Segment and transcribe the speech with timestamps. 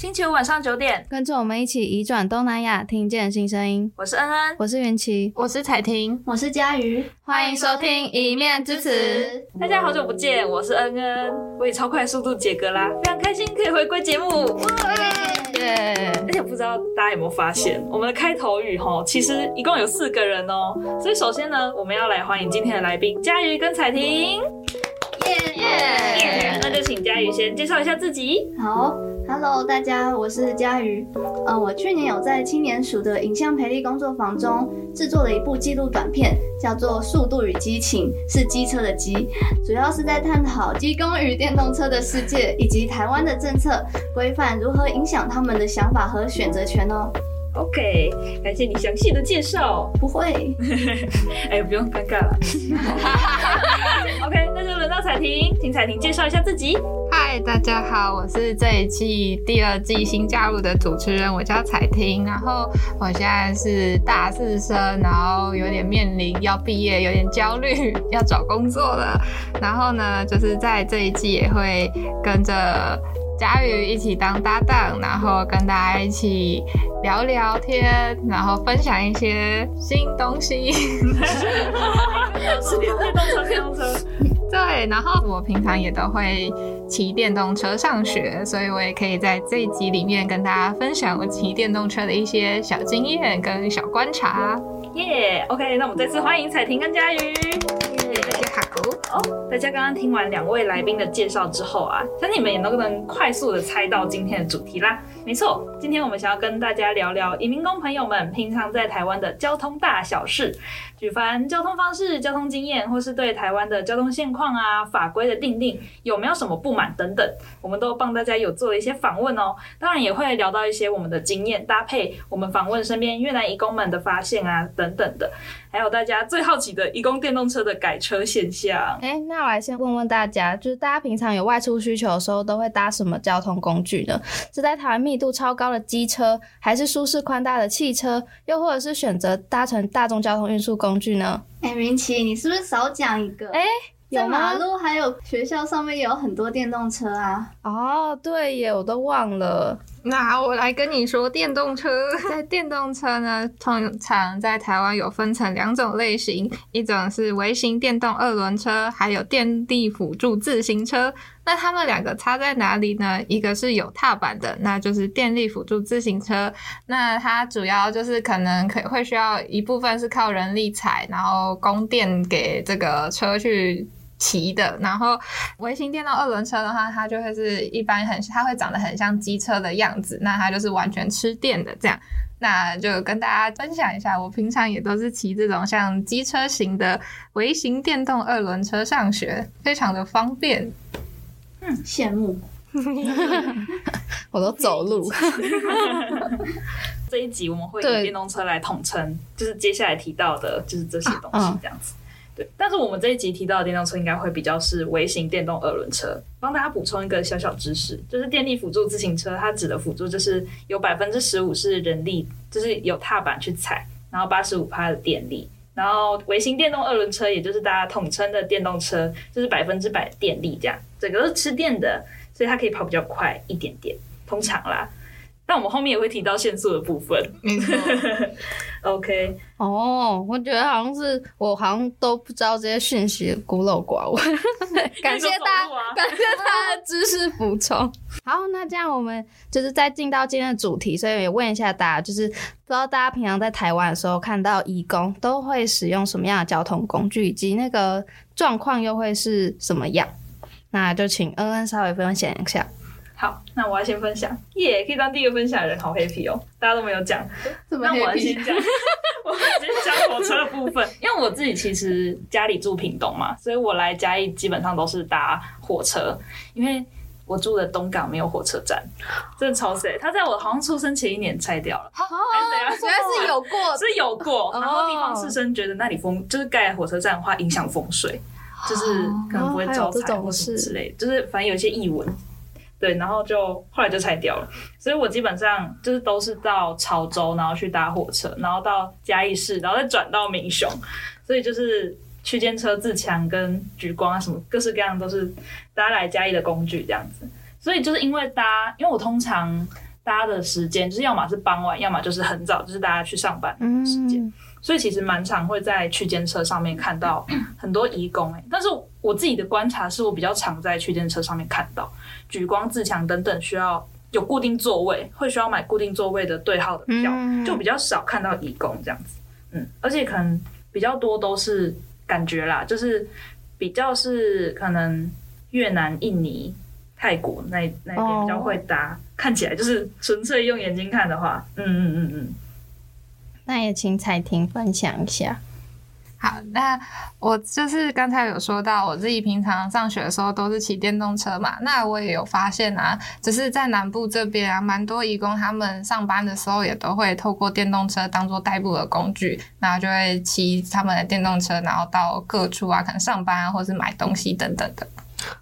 [0.00, 3.92] 星期五晚上九点，跟着我们一起移转东南亚，听见新声音。
[3.98, 7.04] 我是恩恩，我是元琪，我是彩婷，我是佳瑜。
[7.20, 8.88] 欢迎收听《一面之词》。
[9.60, 14.58] 大家好久不见，我是恩恩，我以超快速度解歌啦，非常开心可以回归节目。
[15.58, 16.10] 耶！
[16.26, 20.74] 而且不知道大家有没有发现，我们的开头语齁，其实一共有四个人哦。
[20.98, 24.40] 所以首先呢，我们要来欢迎今天的来宾佳瑜跟彩婷。
[25.26, 26.58] 耶耶！
[26.62, 28.48] 那就请佳瑜先介绍一下自己。
[28.58, 28.96] 好
[29.30, 31.06] ，Hello，大家，我是佳瑜。
[31.46, 39.28] 呃，我去年有在青年署的影像培力工作坊中制作了一部纪录短片，叫做《速度与激情》，是机车的机，
[39.64, 43.70] 主要是在探讨机工与电动车的世界，以及台湾的政策
[44.12, 47.08] 规范如何影响他们的想法和选择权哦。
[47.54, 48.10] OK，
[48.44, 49.90] 感谢你详细的介绍。
[49.98, 50.54] 不会，
[51.50, 52.38] 哎、欸，不用尴尬了。
[54.24, 56.78] OK，那就轮到彩婷，请彩婷介绍一下自己。
[57.10, 62.24] 嗨，大家好，我是这一季第二季新加入的主持人，我叫彩婷。
[62.24, 69.20] 然后我现在是大四生，然后有点面临要毕业，有点焦虑， 要找工作了。
[69.60, 71.90] 然后呢，就是在这一季也会
[72.22, 72.96] 跟着。
[73.40, 76.62] 佳瑜一起当搭档，然后跟大家一起
[77.02, 80.70] 聊聊天，然后分享一些新东西。
[82.60, 83.00] 是电动
[83.32, 83.82] 车，电动车。
[84.50, 86.52] 对，然后我平常也都会
[86.86, 94.60] 骑电动车上学，所以我也可以在这一集里面跟大家分享我骑电动车的一些小经验跟小观察。
[94.92, 97.32] 耶、yeah，OK，那我们再次欢迎彩婷跟佳瑜。
[98.20, 98.59] 大家好。
[99.12, 105.02] 哦，大家刚刚听完两位来宾的介绍之后啊，相信你们也能不能快速的猜到今天的主题啦？
[105.24, 110.56] 没错，今天我们想要跟大家聊聊移民工朋友们平常在台湾的交通大小事，
[111.00, 117.26] 举凡交通方式、交通经验，或是对台湾的交通现况啊、法规的订定有没有什么不满等等，
[117.62, 119.56] 我们都帮大家有做了一些访问哦。
[119.78, 125.32] 当然也会聊到一些我们的经验，搭配我们访问身边越南移工们的发现啊等等的。
[125.72, 128.98] 还有大家最好奇的移工电动车的改车现象。
[129.00, 134.20] 哎、那我来先问问大家，就是大家平常有外出需求的时候，都会搭什么交通工具呢？
[134.52, 141.40] 是在台湾密度超高的机车，还是舒适宽大的汽车，又或者是选择搭乘大众交通运输工具呢？
[141.60, 143.48] 哎、欸，云奇，你是不是少讲一个？
[143.50, 143.68] 哎、欸，
[144.08, 147.50] 有马路还有学校上面也有很多电动车啊。
[147.62, 149.78] 哦，对耶，我都忘了。
[150.02, 151.90] 那我来跟你说，电动车
[152.30, 161.12] 在电动车呢，通常在台湾有分成两种类型，一种是微型电动二轮车，还有电力辅助自行车。
[161.44, 163.20] 那它们两个差在哪里呢？
[163.28, 166.52] 一个是有踏板的，那就是电力辅助自行车。
[166.86, 173.86] 那它主要就是可能可会需要一部分是靠人力踩，然后供电给这个车去。
[174.20, 175.18] 骑的，然后
[175.56, 181.98] 微型电动二轮车的话，它就会是一般很，它会长得很像机车的样子，那它就是完全吃电的这样。
[182.38, 186.98] 那就跟大家分享一下，我平常也都是骑这种像机车型的
[187.32, 190.70] 微型电动二轮车上学，非常的方便。
[191.60, 192.40] 嗯，羡慕，
[194.30, 195.12] 我都走路。
[197.10, 201.92] 这一集我们会以电动车来统称，就是接下来提到的，就是这些东西这样子。
[202.56, 206.20] 但是我们这一集提到的电动车应该会比较是微型电动二轮车。
[206.38, 215.48] 帮大家补充一个小小知识，就是电力辅助自行车，它指的辅助就是有百分之十五是人力，就是有踏板去踩，然后八十五趴的电力。
[215.72, 223.96] 然后微型电动二轮车，也就是大家统称的电动车，就是百分之百电力这样，整个都是吃电的，所以它可以跑比较快一点点，
[224.26, 224.90] 通常啦。
[225.50, 227.20] 那我们后面也会提到限速的部分。
[227.42, 227.74] 没错。
[228.86, 229.36] OK。
[229.56, 234.38] 哦，我觉得好像是我好像都不知道这些讯息，孤陋寡闻。
[235.02, 237.76] 感谢大家，啊、感谢大家的知识补充。
[238.24, 248.04] 好，那这样我们就是再进到今天的主题，所以也问一下大家，就是不知道大家平常在台湾的时候看到义工都会使用什么样的交通工具，以及那个
[248.36, 250.06] 状况又会是什么样？
[250.70, 252.64] 那就请恩恩稍微分享一下。
[253.20, 256.42] 好，那我要先分享，耶、yeah，可以当第一个分享的人，好 happy 哦！
[256.58, 257.22] 大家都没有讲，
[257.68, 258.56] 那我要先讲，
[259.22, 266.18] 我先讲火车的部分， 因为我自己其实家里住屏东嘛，所以我来嘉义基本上都是搭火车，
[266.54, 266.82] 因为
[267.26, 268.82] 我住的东港没有火车站，
[269.38, 269.98] 真的超衰。
[269.98, 272.00] 他在我好像出生前一年拆掉了，啊，
[272.58, 274.50] 原来是有过，是有过。
[274.54, 278.18] 然后地方士绅觉得那里风就是盖火车站的话影响风水，
[278.66, 282.08] 就是可能不会招财或什么之类，就是反正有一些异闻。
[282.80, 284.48] 对，然后就后来就拆掉了，
[284.78, 290.66] 所以我基本上就是都是到潮州，然后去搭火车，然后到嘉义市，然后再转到民雄，
[291.26, 291.94] 所以就是
[292.24, 295.30] 区间车、自强跟橘光啊，什么各式各样都是
[295.74, 297.28] 搭来嘉义的工具这样子。
[297.60, 299.68] 所以就是因为搭，因为我通常
[300.02, 304.18] 搭的时间就是要么是傍晚，要么就是很早，就是大家去上班的时间。
[304.24, 304.32] 嗯、
[304.62, 307.26] 所以其实蛮常会在区间车上面看到
[307.58, 308.42] 很多移工哎。
[308.50, 308.68] 但是
[309.02, 311.92] 我自己的观察是我比较常在区间车上面看到
[312.30, 319.18] 莒光、自强等等需要有固定座位，会需要买固定座位的对号的票，嗯、就比较少看到义工这样子。
[319.52, 320.40] 嗯，而且可能
[320.72, 321.74] 比较多都是
[322.06, 323.08] 感觉啦，就是
[323.58, 325.10] 比较是可能
[325.50, 326.54] 越南、印尼。
[327.02, 328.98] 泰国那那边比较会搭，oh.
[329.16, 332.34] 看起来就是纯粹用眼睛看的话，嗯嗯嗯嗯。
[333.46, 335.40] 那也请彩婷分享一下。
[336.22, 336.78] 好，那
[337.18, 341.56] 我就是刚才有说到，我自己平常上学的时候都是骑电动车嘛。
[341.62, 354.86] 那我也有发现啊，只是在南部这边啊，蛮多义工他们上班的时候也都会透过电动车当做代步的工具，然后就会骑他们的电动车，然后到各处啊，可能上班啊，或是买东西等等的。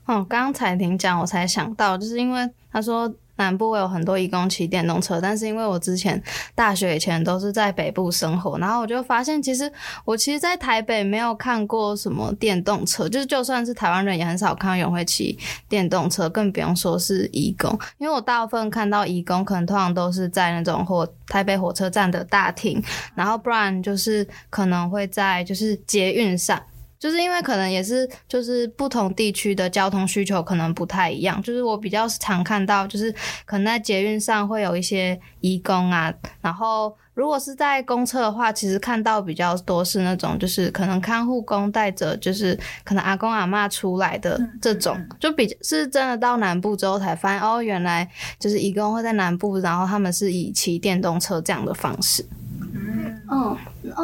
[0.07, 6.23] 哦，刚刚彩婷讲，我才想到，就是因为他说南部会有很多移工骑电动车，但是因为我之前
[6.55, 9.73] 大学以前都是在北部生活，然后我就发现，其实
[10.05, 15.39] 我其实，在台北没有看过什么电动车，就是就算是台湾人，也很少看到有人会骑
[15.69, 17.71] 电动车，更不用说是移工。
[17.99, 22.83] 因为我大部分看到移工，可能通常都是在那种火台北火车站的大厅，
[23.15, 26.61] 然后不然就是可能会在就是捷运上。
[26.99, 31.41] 就是因为可能也是，就是不同地区的交通需求可能不太一样。
[31.43, 33.15] 就是我比较常看到，就是
[33.45, 48.09] 可能在捷运上会有一些义工啊，然后如果是在公车的话，其实看到比较多是那种，就是可能看护工带着，就是可能阿公阿妈出来的这种，就比是真的到南部之后才发现，哦，原来
[48.39, 52.25] 就是义工会在南部，然后他们是以骑电动车这样的方式。
[52.75, 53.57] 嗯，哦，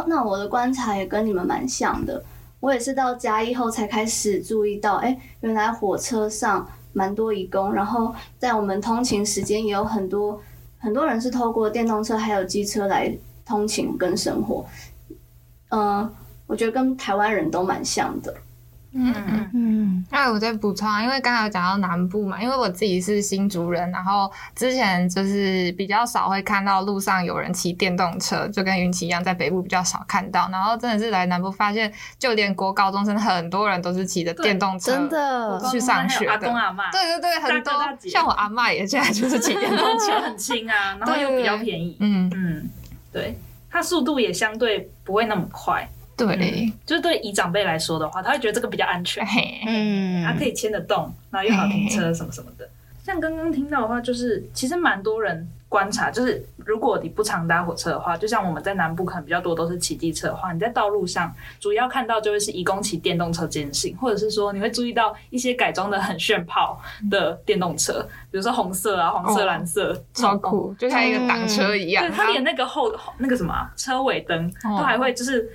[0.07, 2.23] 那我的观察也跟你们蛮像的。
[2.65, 10.41] 我也是到嘉义后才开始注意到，哎、原来火车上蛮多义工，然后在我们通勤时间也有很多
[10.79, 13.15] 很多人是透过电动车还有机车来
[13.45, 14.65] 通勤跟生活。
[15.69, 16.11] 嗯、
[16.47, 18.35] 我觉得跟台湾人都蛮像的。
[18.97, 36.33] 嗯嗯嗯，那我再补充啊，因为刚才有讲到南部嘛，因为我自己是新竹人，然后之前就是比较少会看到路上有人骑电动车，就跟云奇一样，在北部比较少看到，然后真的是来南部发现，就连国高中生很多人都是骑着电动车，真的去上学的。
[36.33, 37.73] 阿公阿嬷，对对对，很多
[38.09, 42.71] 像我阿嬷也现在就是骑电动车，很轻啊，然后又比较便宜，嗯嗯，
[43.13, 43.37] 对，
[43.69, 45.89] 它速度也相对不会那么快。
[46.17, 49.27] 对、嗯，就是对以长辈来说的话，他会觉得这个比较安全，
[49.67, 52.69] 嗯，他可以牵得动，然后又好停车什么什么的。
[53.03, 61.31] 像刚刚听到的话，就是其实蛮多人观察，就是如果你不常搭火车的话，就像我们在南部可能比较多都是骑机车的话，你在道路上
[61.61, 68.01] 主要看到就会是移工骑电动车这件事情，或者是说你会注意到一些改装的很炫炮的电动车，
[68.31, 72.07] 比如说红色啊、黄色、蓝色，超酷，就像一个挡车一样。
[72.07, 75.51] 对，它连那个后那个什么车尾灯都还会就是。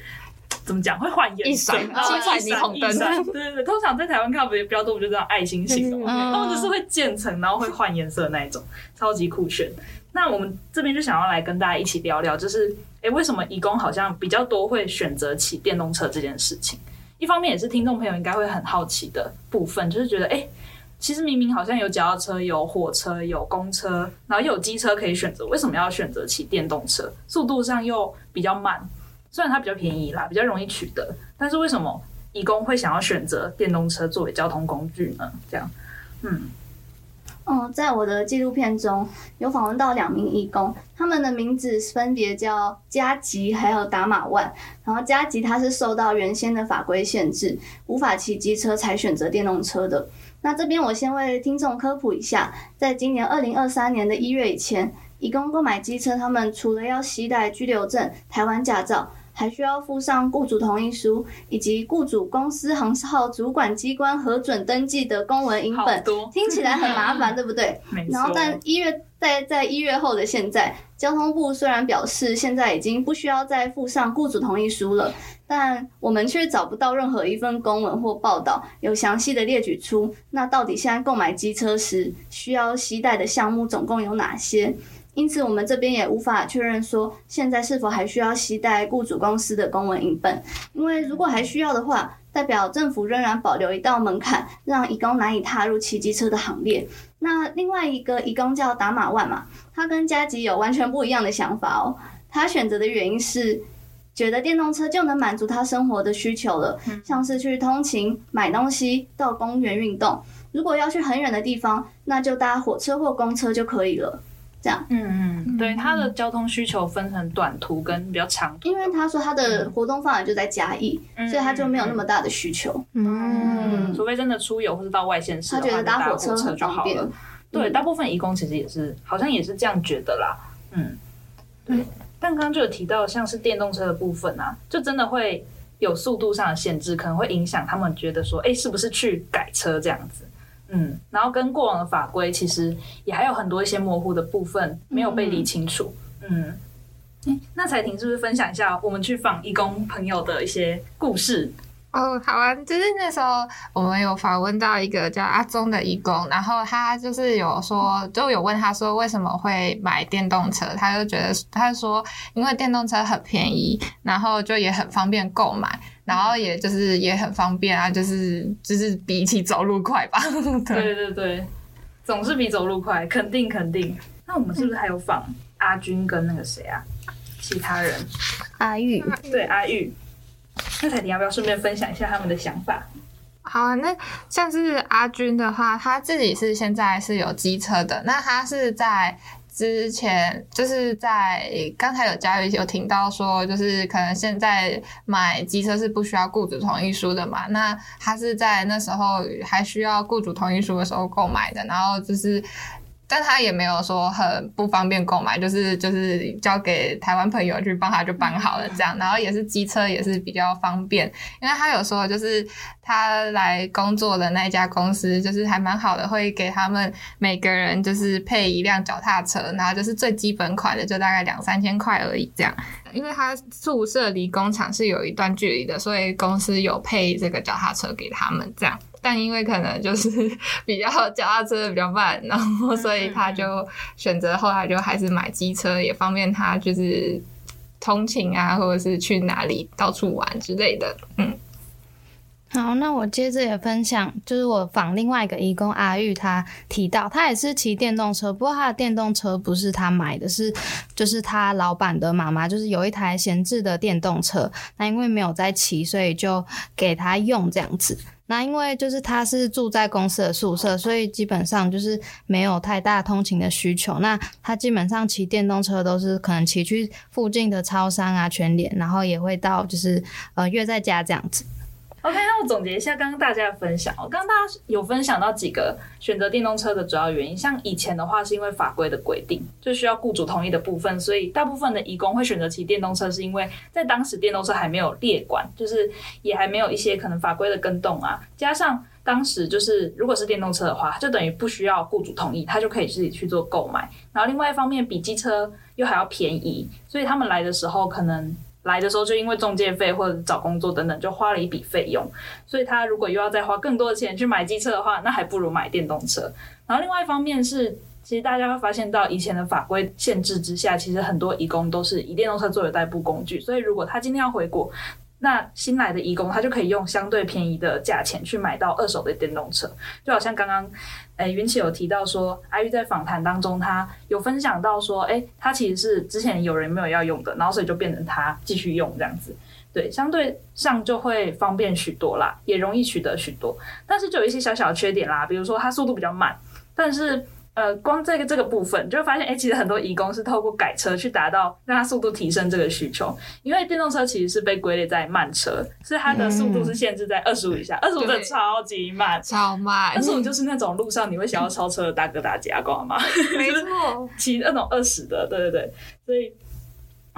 [0.69, 0.99] 怎么讲？
[0.99, 3.23] 会换颜色，然后会一闪一闪。
[3.25, 6.31] 对对对，通常在台湾看到比较多，不就这样爱心型的吗？
[6.31, 8.63] 他们就是会渐层，然后会换颜色的那一种，
[8.95, 9.67] 超级酷炫。
[10.11, 12.71] 那我们这边就想要来跟大家一起聊聊，就是
[13.01, 16.77] 哎，为什么义工好像比较多会选择骑电动车这件事情？
[17.17, 20.47] 一方面也是听众朋友应该会很好奇的部分，就是觉得哎，
[20.99, 27.11] 其实明明好像有脚踏车、有火车、有公车，然后又有机车可以选择，为什么要选择骑电动车？
[27.27, 28.87] 速度上又比较慢。
[29.31, 35.31] 虽然它比较便宜啦，比较容易取得，但是为什么义工会想要选择电动车作为交通工具呢？
[35.49, 35.69] 这样，
[36.23, 36.41] 嗯，
[37.45, 39.07] 嗯，在我的纪录片中
[39.37, 44.53] 有访问到两名义工，他们的名字分别叫加吉还有达马万。
[44.83, 50.07] 然后加吉他是受到原先的法规限制，无法骑机车才选择电动车的。
[50.41, 59.11] 那这边我先为听众科普一下，在今年二零二三年的一月以前，义工购买机车，他们除了要携带居留证、台湾驾照。
[59.39, 66.03] 还需要附上雇主同意书，以及雇主公司行号主管机关核准登记的公文影本，
[66.33, 67.79] 听起来很麻烦，对不对？
[67.89, 68.11] 没错。
[68.11, 75.13] 然后，但一月在在一月后的现在，交通部虽然表示现在已经不需要再附上雇主同意书了，
[75.47, 84.75] 但我们却找不到任何一份公文或报道有详细的列举出，那到底现在购买机车时需要携带的项目总共有哪些？
[85.19, 96.87] 因此，我们这边也无法确认说现在是否还需要携带雇主公司的公文影本，因为如果还需要的话，代表政府仍然保留一道门槛，让移工难以踏入骑机车的行列。
[97.19, 99.45] 那另外一个移工叫达马万嘛，
[99.75, 101.93] 他跟加吉有完全不一样的想法哦。
[102.29, 103.61] 他选择的原因是
[104.15, 110.23] 觉得电动车就能满足他生活的需求了，像是去通勤、买东西、到公园运动。
[110.53, 114.23] 如果要去很远的地方，那就搭火车或公车就可以了。
[114.61, 114.85] 这样。
[114.89, 118.69] 嗯嗯，对，他的交通需求分成短途跟比较长途。
[118.69, 122.83] 因为他说他的活动范围就在嘉义，嗯、所以他就没有那么大的需求。
[122.93, 127.11] 嗯，除非真的出游或是到外县市，他觉得搭火车就好了。
[127.51, 130.37] 对，大部分义工其实也是，好像也是这样觉得啦。
[130.71, 130.97] 嗯，
[131.65, 131.85] 对。
[132.19, 135.43] 但刚刚就有提到，像是电动车的部分啊，就真的会
[135.79, 140.25] 有速度上的限制，可能会影响他们觉得说，哎，是不是去改车这样子？
[140.69, 145.93] 嗯，然后跟过往的法规其实也还有很多一些模糊的部分没有被理清楚。
[146.21, 146.53] 嗯，
[147.25, 151.51] 嗯，那彩婷是不是分享一下我们去访义工朋友的一些故事？
[151.91, 162.05] 哦，好啊，就是那时候我们有访问到一个叫阿宗的义工，然后他就是有说，就有问他说为什么会买电动车，他就觉得他说
[162.35, 165.67] 因为电动车很便宜，然后就也很方便购买，
[166.05, 170.19] 然后也就是也很方便啊，就是就是比起走路快吧。
[170.67, 171.47] 对，对对对，
[172.03, 173.97] 总是比走路快，肯定肯定。
[174.27, 175.25] 那我们是不是还有访
[175.57, 176.83] 阿军跟那个谁啊？
[177.41, 177.95] 其他人？
[178.59, 179.91] 阿玉，对阿玉。
[180.81, 182.81] 那彩婷要不要顺便分享一下他们的想法？
[183.41, 183.95] 好啊，那
[184.29, 188.03] 像是阿军的话，他自己是现在是有机车的。
[188.05, 189.17] 那他是在
[189.51, 197.47] 之前，就是在刚才有嘉瑜有听到说，就是可能现在买机车是不需要雇主同意书的嘛？
[197.47, 202.43] 那他是在那时候还需要雇主同意书的时候购买的，然后就是。
[203.11, 211.11] 但他也没有说很不方便购买，就是就是交给台湾朋友去帮他就办好了这样，然后也是机车也是比较方便，
[211.41, 212.47] 因为他有说就是
[212.83, 222.55] 他来工作的那一家公司就是还蛮好的，会给他们每个人就是配一辆脚踏车，然后就是最基本款的就大概两三千块而已这样，
[222.93, 228.79] 因为他宿舍离工厂是有一段距离的，所以公司有配这个脚踏车给他们这样。
[229.01, 230.09] 但因为可能就是
[230.65, 233.43] 比较脚踏车比较慢，然后所以他就
[233.95, 237.21] 选择后来就还是买机车，也方便他就是
[237.79, 240.97] 通勤啊，或者是去哪里到处玩之类的。
[241.17, 241.33] 嗯，
[242.51, 250.53] 好，那我接着也分享，就是我访另外一个义工阿玉，他提到他也是骑电动车，不过他的电动车不是他买的，是
[250.93, 256.43] 就是他老板的妈妈，就是有一台闲置的电动车，那因为没有在骑，所以就
[256.75, 257.97] 给他用这样子。
[258.29, 263.97] 那因为就是他是住在公司的宿舍，所以基本上就是没有太大通勤的需求。
[263.97, 270.03] 那他基本上骑电动车都是可能骑去附近的超商啊、全联，然后也会到就是
[270.35, 271.43] 呃约在家这样子。
[272.01, 273.93] OK，那我总结一下刚刚大家的分享。
[273.97, 285.91] 我刚刚大家有分享到几个选择电动车的主要原因，像以前的话是因为法规的规定，就需要雇主同意的部分，所以大部分的移工会选择骑电动车，是因为在当时电动车还没有列管，就是
[286.21, 288.21] 也还没有一些可能法规的更动啊。
[288.37, 293.89] 加上当时就是如果是电动车的话，就等于不需要雇主同意，他就可以自己去做购买。
[294.13, 298.33] 然后另外一方面，比机车又还要便宜，所以他们来的时候可能。
[298.69, 302.09] 来的时候就因为中介费或者找工作等等，就花了一笔费用，
[302.45, 306.31] 所以他如果又要再花更多的钱去买机车的话，那还不如买电动车。
[306.67, 314.71] 然后另外一方面是，其实大家会发现到以前的法规限制之下，其实很多移工都是以电动车作为代步工具，所以如果他今天要回国。
[315.21, 319.69] 那新来的移工，他就可以用相对便宜的价钱去买到二手的电动车，
[320.01, 320.65] 就好像刚刚，
[321.19, 329.35] 哎，云奇有提到说，阿玉在访谈当中，他有分享到说，哎，他其实是之前有人没有要用的，然后所以就变成他继续用这样子，
[329.73, 336.35] 对，相对上就会方便许多啦，也容易取得许多，但是就有一些小小的缺点啦，比如说它速度比较慢，
[336.73, 337.27] 但是。
[337.59, 343.13] 呃，光这个这个部分，就会发现，哎、欸，其实很多移工是透过改车去达到让它速度提升这个需求。
[343.43, 349.93] 因为电动车其实是被归类在慢车，所以它的速度是限制在二十五以下，二十五的超级慢，超慢。
[349.93, 352.95] 二十五就是那种路上你会想要超车的大哥大姐啊，懂吗？
[353.37, 355.73] 没错，骑那种二十的，对对对。
[356.05, 356.31] 所以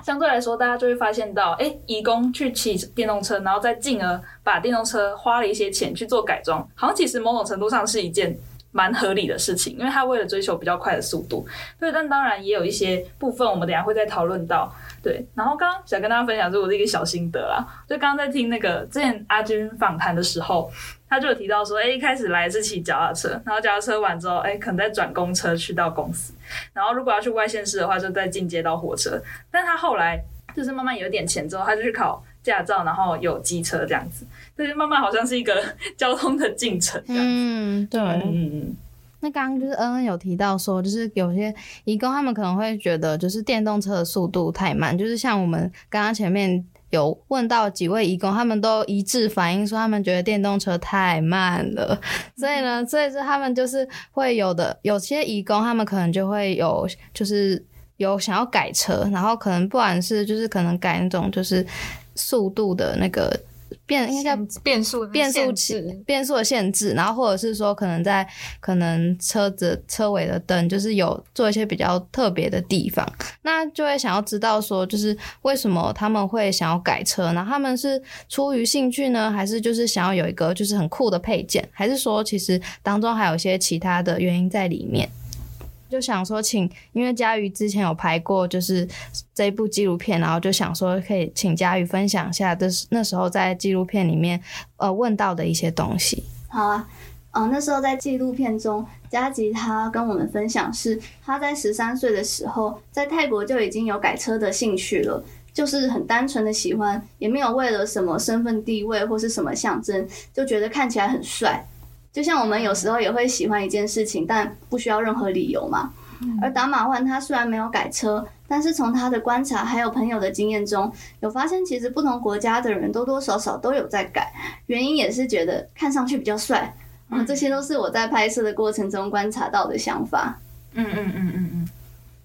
[0.03, 8.35] 相对来说，大家就会发现到，哎、欸，移工去骑电动车，然后再进而把电动车花了一些钱去做改装，好像其实某种程度上是一件。
[8.71, 11.45] 蛮合理的事情，因为他为了追求比较快的速度，
[11.79, 14.73] 对，但当然也有一些部分，我们等下会再讨论到，
[15.03, 15.25] 对。
[15.35, 20.71] 然后刚刚想跟大家分享是我的一个小心得啦，就刚刚在听那个之前阿军访谈的时候，
[21.09, 26.33] 他就有提到说，哎，一开始来是骑脚踏车，然后脚踏车完之后，哎，可能再转公车去到公司，
[26.73, 29.21] 然后如果要去外县市的话，就再进阶到火车。
[29.51, 30.23] 但他后来
[30.55, 34.25] 就是慢慢有点钱之后，他就去考驾照，然后有机车这样子。
[34.57, 35.63] 就是慢慢好像是一个
[35.97, 37.29] 交通的进程这样子。
[37.29, 37.99] 嗯，对。
[38.01, 38.75] 嗯嗯。
[39.23, 52.01] 那刚刚就是恩恩有提到说，就是有些移工他们可能会觉得，就是电动车的速度太慢，就是像我们刚刚前面有问到几位移工，他们都一致反映说，他们觉得电动车太慢了。
[52.35, 57.63] 所以呢，所以是他们就是会有的，有些移工他们可能就会有，就是
[57.97, 61.63] 有想要改车，然后可能不管是就是可能改那种就是
[62.21, 63.37] 速度的那个。
[63.85, 68.25] 变应该叫变速变速器变速的限制，然后或者是说可能在
[68.59, 73.05] 可能车子车尾的灯就是有做一些比较特别的地方，
[73.41, 77.45] 那就会想要知道说就是为什么他们会想要改车呢？
[77.47, 85.09] 他们是出于兴趣呢，还是就是想要有一个就是很酷的配件，还是说其实当中还有一些其他的原因在里面？
[85.91, 88.87] 就想说，请因为佳瑜之前有拍过，就是
[89.35, 94.41] 这一部纪录片，然后就想说可以请佳瑜分享一下，就是那时候在纪录片里面
[94.77, 96.23] 呃问到的一些东西。
[96.47, 96.87] 好啊，
[97.31, 105.21] 嗯、那时候在纪录片中，嘉吉他跟我们分享是他在十三岁的时候在泰国就已经有改车的兴趣了，
[105.53, 111.65] 就是很单纯的喜欢，也没有为了什么身份地位或是什么象征，就觉得看起来很帅。
[112.11, 115.91] 就像我们有时候也会喜欢一件事情，但不需要任何理由嘛。
[116.39, 120.91] 而达马万他虽然没有改车，但是从他的观察还有朋友的经验中，
[121.21, 124.31] 有发现其实不同国家的人多多少少都有在改，
[124.67, 126.75] 原因也是觉得看上去比较帅。
[127.09, 130.39] 啊，这些都是我在拍摄的过程中观察到的想法。
[130.73, 131.69] 嗯嗯嗯嗯嗯。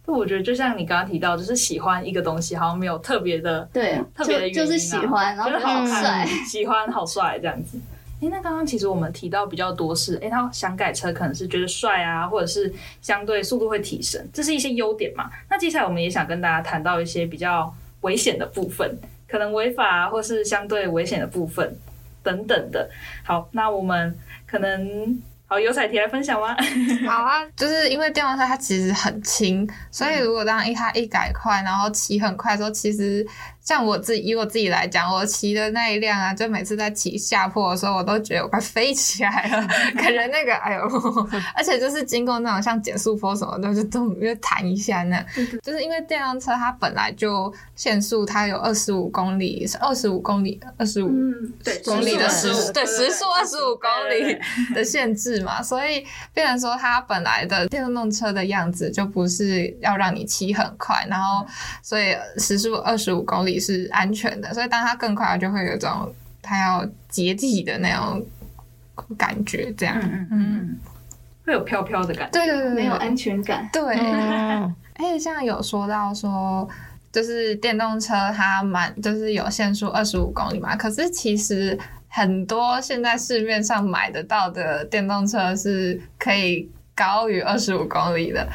[0.04, 7.78] 那我觉得就像你刚刚提到，就是喜欢一个东西，好像没有特别的对特别的原因，就是喜欢，然后好帅，喜欢好帅这样子。
[8.20, 15.30] 诶、欸，那刚刚其实我们提到比较多是，诶、欸，他想改车可能是觉得帅啊，或者是相对速度会提升，这是一些优点嘛。
[15.50, 21.76] 那接下来我们也想跟大家谈到一些比较危险的部分，可能违法啊，或是相对危险的部分
[22.22, 22.88] 等等的。
[23.24, 25.20] 好，那我们可能。
[25.48, 26.56] 好，有彩提来分享吗？
[27.08, 33.24] 好啊， 就是因为电动车它其实很轻，所以如果当一它一改快，然后骑很快的时候，其实
[33.66, 40.82] 像我自己以我自己来讲，我骑的那一辆啊，就每次在骑下坡的时候，我都觉得我快飞起来了，感觉那个哎呦，
[41.54, 45.24] 而且就是经过那种像减速坡什么的，就动就弹一下那，
[45.62, 51.10] 就是因为电动车它本来就限速，它有二十五公里，是二十五公里，二十五
[51.84, 54.38] 公里的时速，对时速二十五公里
[54.74, 55.36] 的限制。
[55.46, 61.46] 嘛，所以变成说它本来的电动车的样子就不是要让你骑很快，然后
[61.82, 68.24] 所以时速二十五公里是安全的，所以当它更快，就会有种它要解体的那种
[69.16, 70.76] 感觉，这样，嗯嗯，嗯，
[71.44, 76.68] 会有飘飘的感觉，对对对，没有安全感，对，而且 像有说到说，
[77.12, 81.78] 就是电动车它满就是有限速二十五公里嘛，可是其实。
[82.08, 88.48] 很多现在市面上买得到的电动车是可以高于二十五公里的。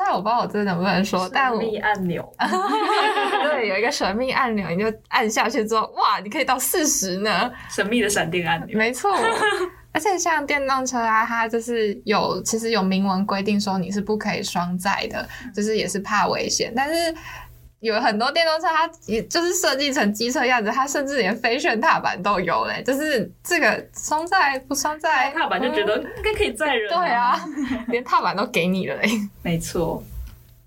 [0.00, 2.26] 虽然我不知道我这能不能说，但神秘按钮，
[3.52, 7.52] 对，有一个神秘按钮，你就按下去之后，哇，你可以到四十呢！
[7.68, 9.14] 神秘的闪电按钮，没错。
[9.92, 17.14] 而且像电动车啊，它就是有其实有明文规定说你是不可以双载的，就是也是怕危险，但是。
[17.80, 22.82] 有很多电动车，它也就是设计成机车样子，它甚至连飞旋踏板都有嘞。
[22.82, 26.88] 就是这个双载不双载，踏板就觉得应该可以载人。
[26.88, 27.40] 对啊，
[27.88, 29.08] 连踏板都给你了嘞。
[29.42, 30.02] 没错。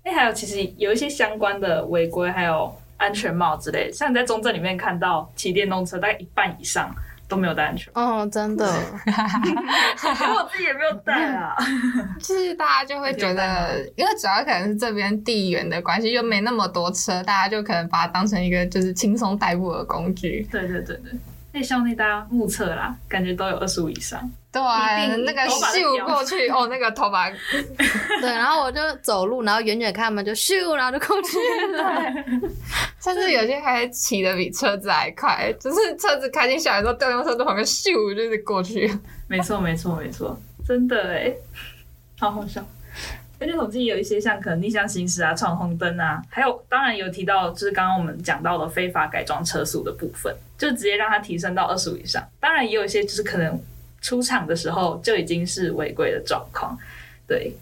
[0.02, 6.94] 哎，还有其实有一些相关的违规，还有安全帽之类的，像你在中正里面看到骑电动车，大概一半以上。
[7.28, 11.54] 都没有戴安全帽哦，真的， 我自己也没有戴啊。
[12.20, 20.46] 就是大家就会觉得，因为主要可能是这边地缘的关系，又没那么多车，大家就可能把它当成一个就是轻松代步的工具。
[20.50, 21.12] 对对对对。
[21.54, 24.28] 那校内大家目测啦，感觉都有二十五以上。
[24.50, 24.60] 对，
[25.24, 27.30] 那个咻过去哦，那个头发。
[28.20, 31.38] 对，然后我就走路，然后远远看他们就咻，然后就过去
[31.76, 32.02] 了。
[32.40, 32.50] 对，
[33.00, 38.92] 甚至有些还骑的比车子还快，就是车子开进校园之后，电动车在旁边咻就是过去。
[39.28, 40.36] 没错，没错，没错，
[40.66, 41.32] 真的哎，
[42.18, 42.60] 好好笑。
[43.38, 52.26] 根据统计有一些像可能逆向行驶啊、闯红灯啊，还有当然有提到，就是刚刚我们讲到的非法改装车速的部分，就直接让它提升到二十五以上。
[52.40, 53.60] 当然也有一些就是可能
[54.00, 56.78] 出厂的时候就已经是违规的状况。
[57.26, 57.52] 对，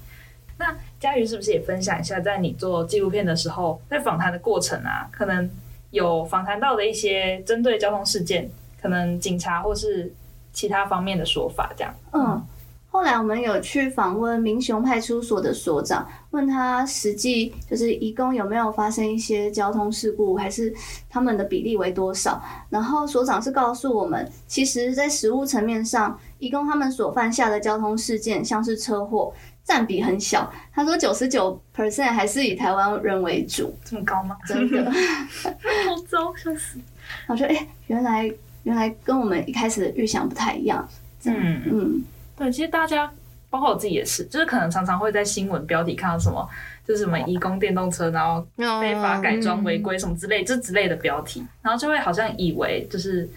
[0.58, 5.50] 那佳瑜是不是也分享一下，在你做纪录片的时候，在访谈的过程啊，可能
[5.90, 8.48] 有访谈到的一些针对交通事件，
[8.80, 10.12] 可能警察或是
[10.52, 11.94] 其他方面的说法这样？
[12.12, 12.46] 嗯。
[12.92, 20.72] 后来我们有去访问民雄派出所的所长，问他实际就是移工有没有发生一些交通事故，还是
[21.08, 22.38] 他们的比例为多少？
[22.68, 29.32] 然后所长是告诉我们，其实，在实物层面上，移工他们所犯下的交通事件，像是车祸，
[29.64, 30.52] 占比很小。
[30.74, 34.36] 他说九十九 percent 还是以台湾人为主，这么高吗？
[34.46, 36.78] 真的， 好糟，笑死！
[37.26, 38.30] 我说，哎、欸，原来
[38.64, 40.86] 原来跟我们一开始的预想不太一样。
[41.24, 42.04] 嗯嗯，
[42.42, 43.08] 对，其实大家
[43.48, 46.48] 包括我自己也是，就是可能常常会在新闻标题看到什么，
[46.84, 53.28] 就是什么移工电动车，然后非法改装违规什么之类，这、嗯、之类的标题，然后就会好像以为就是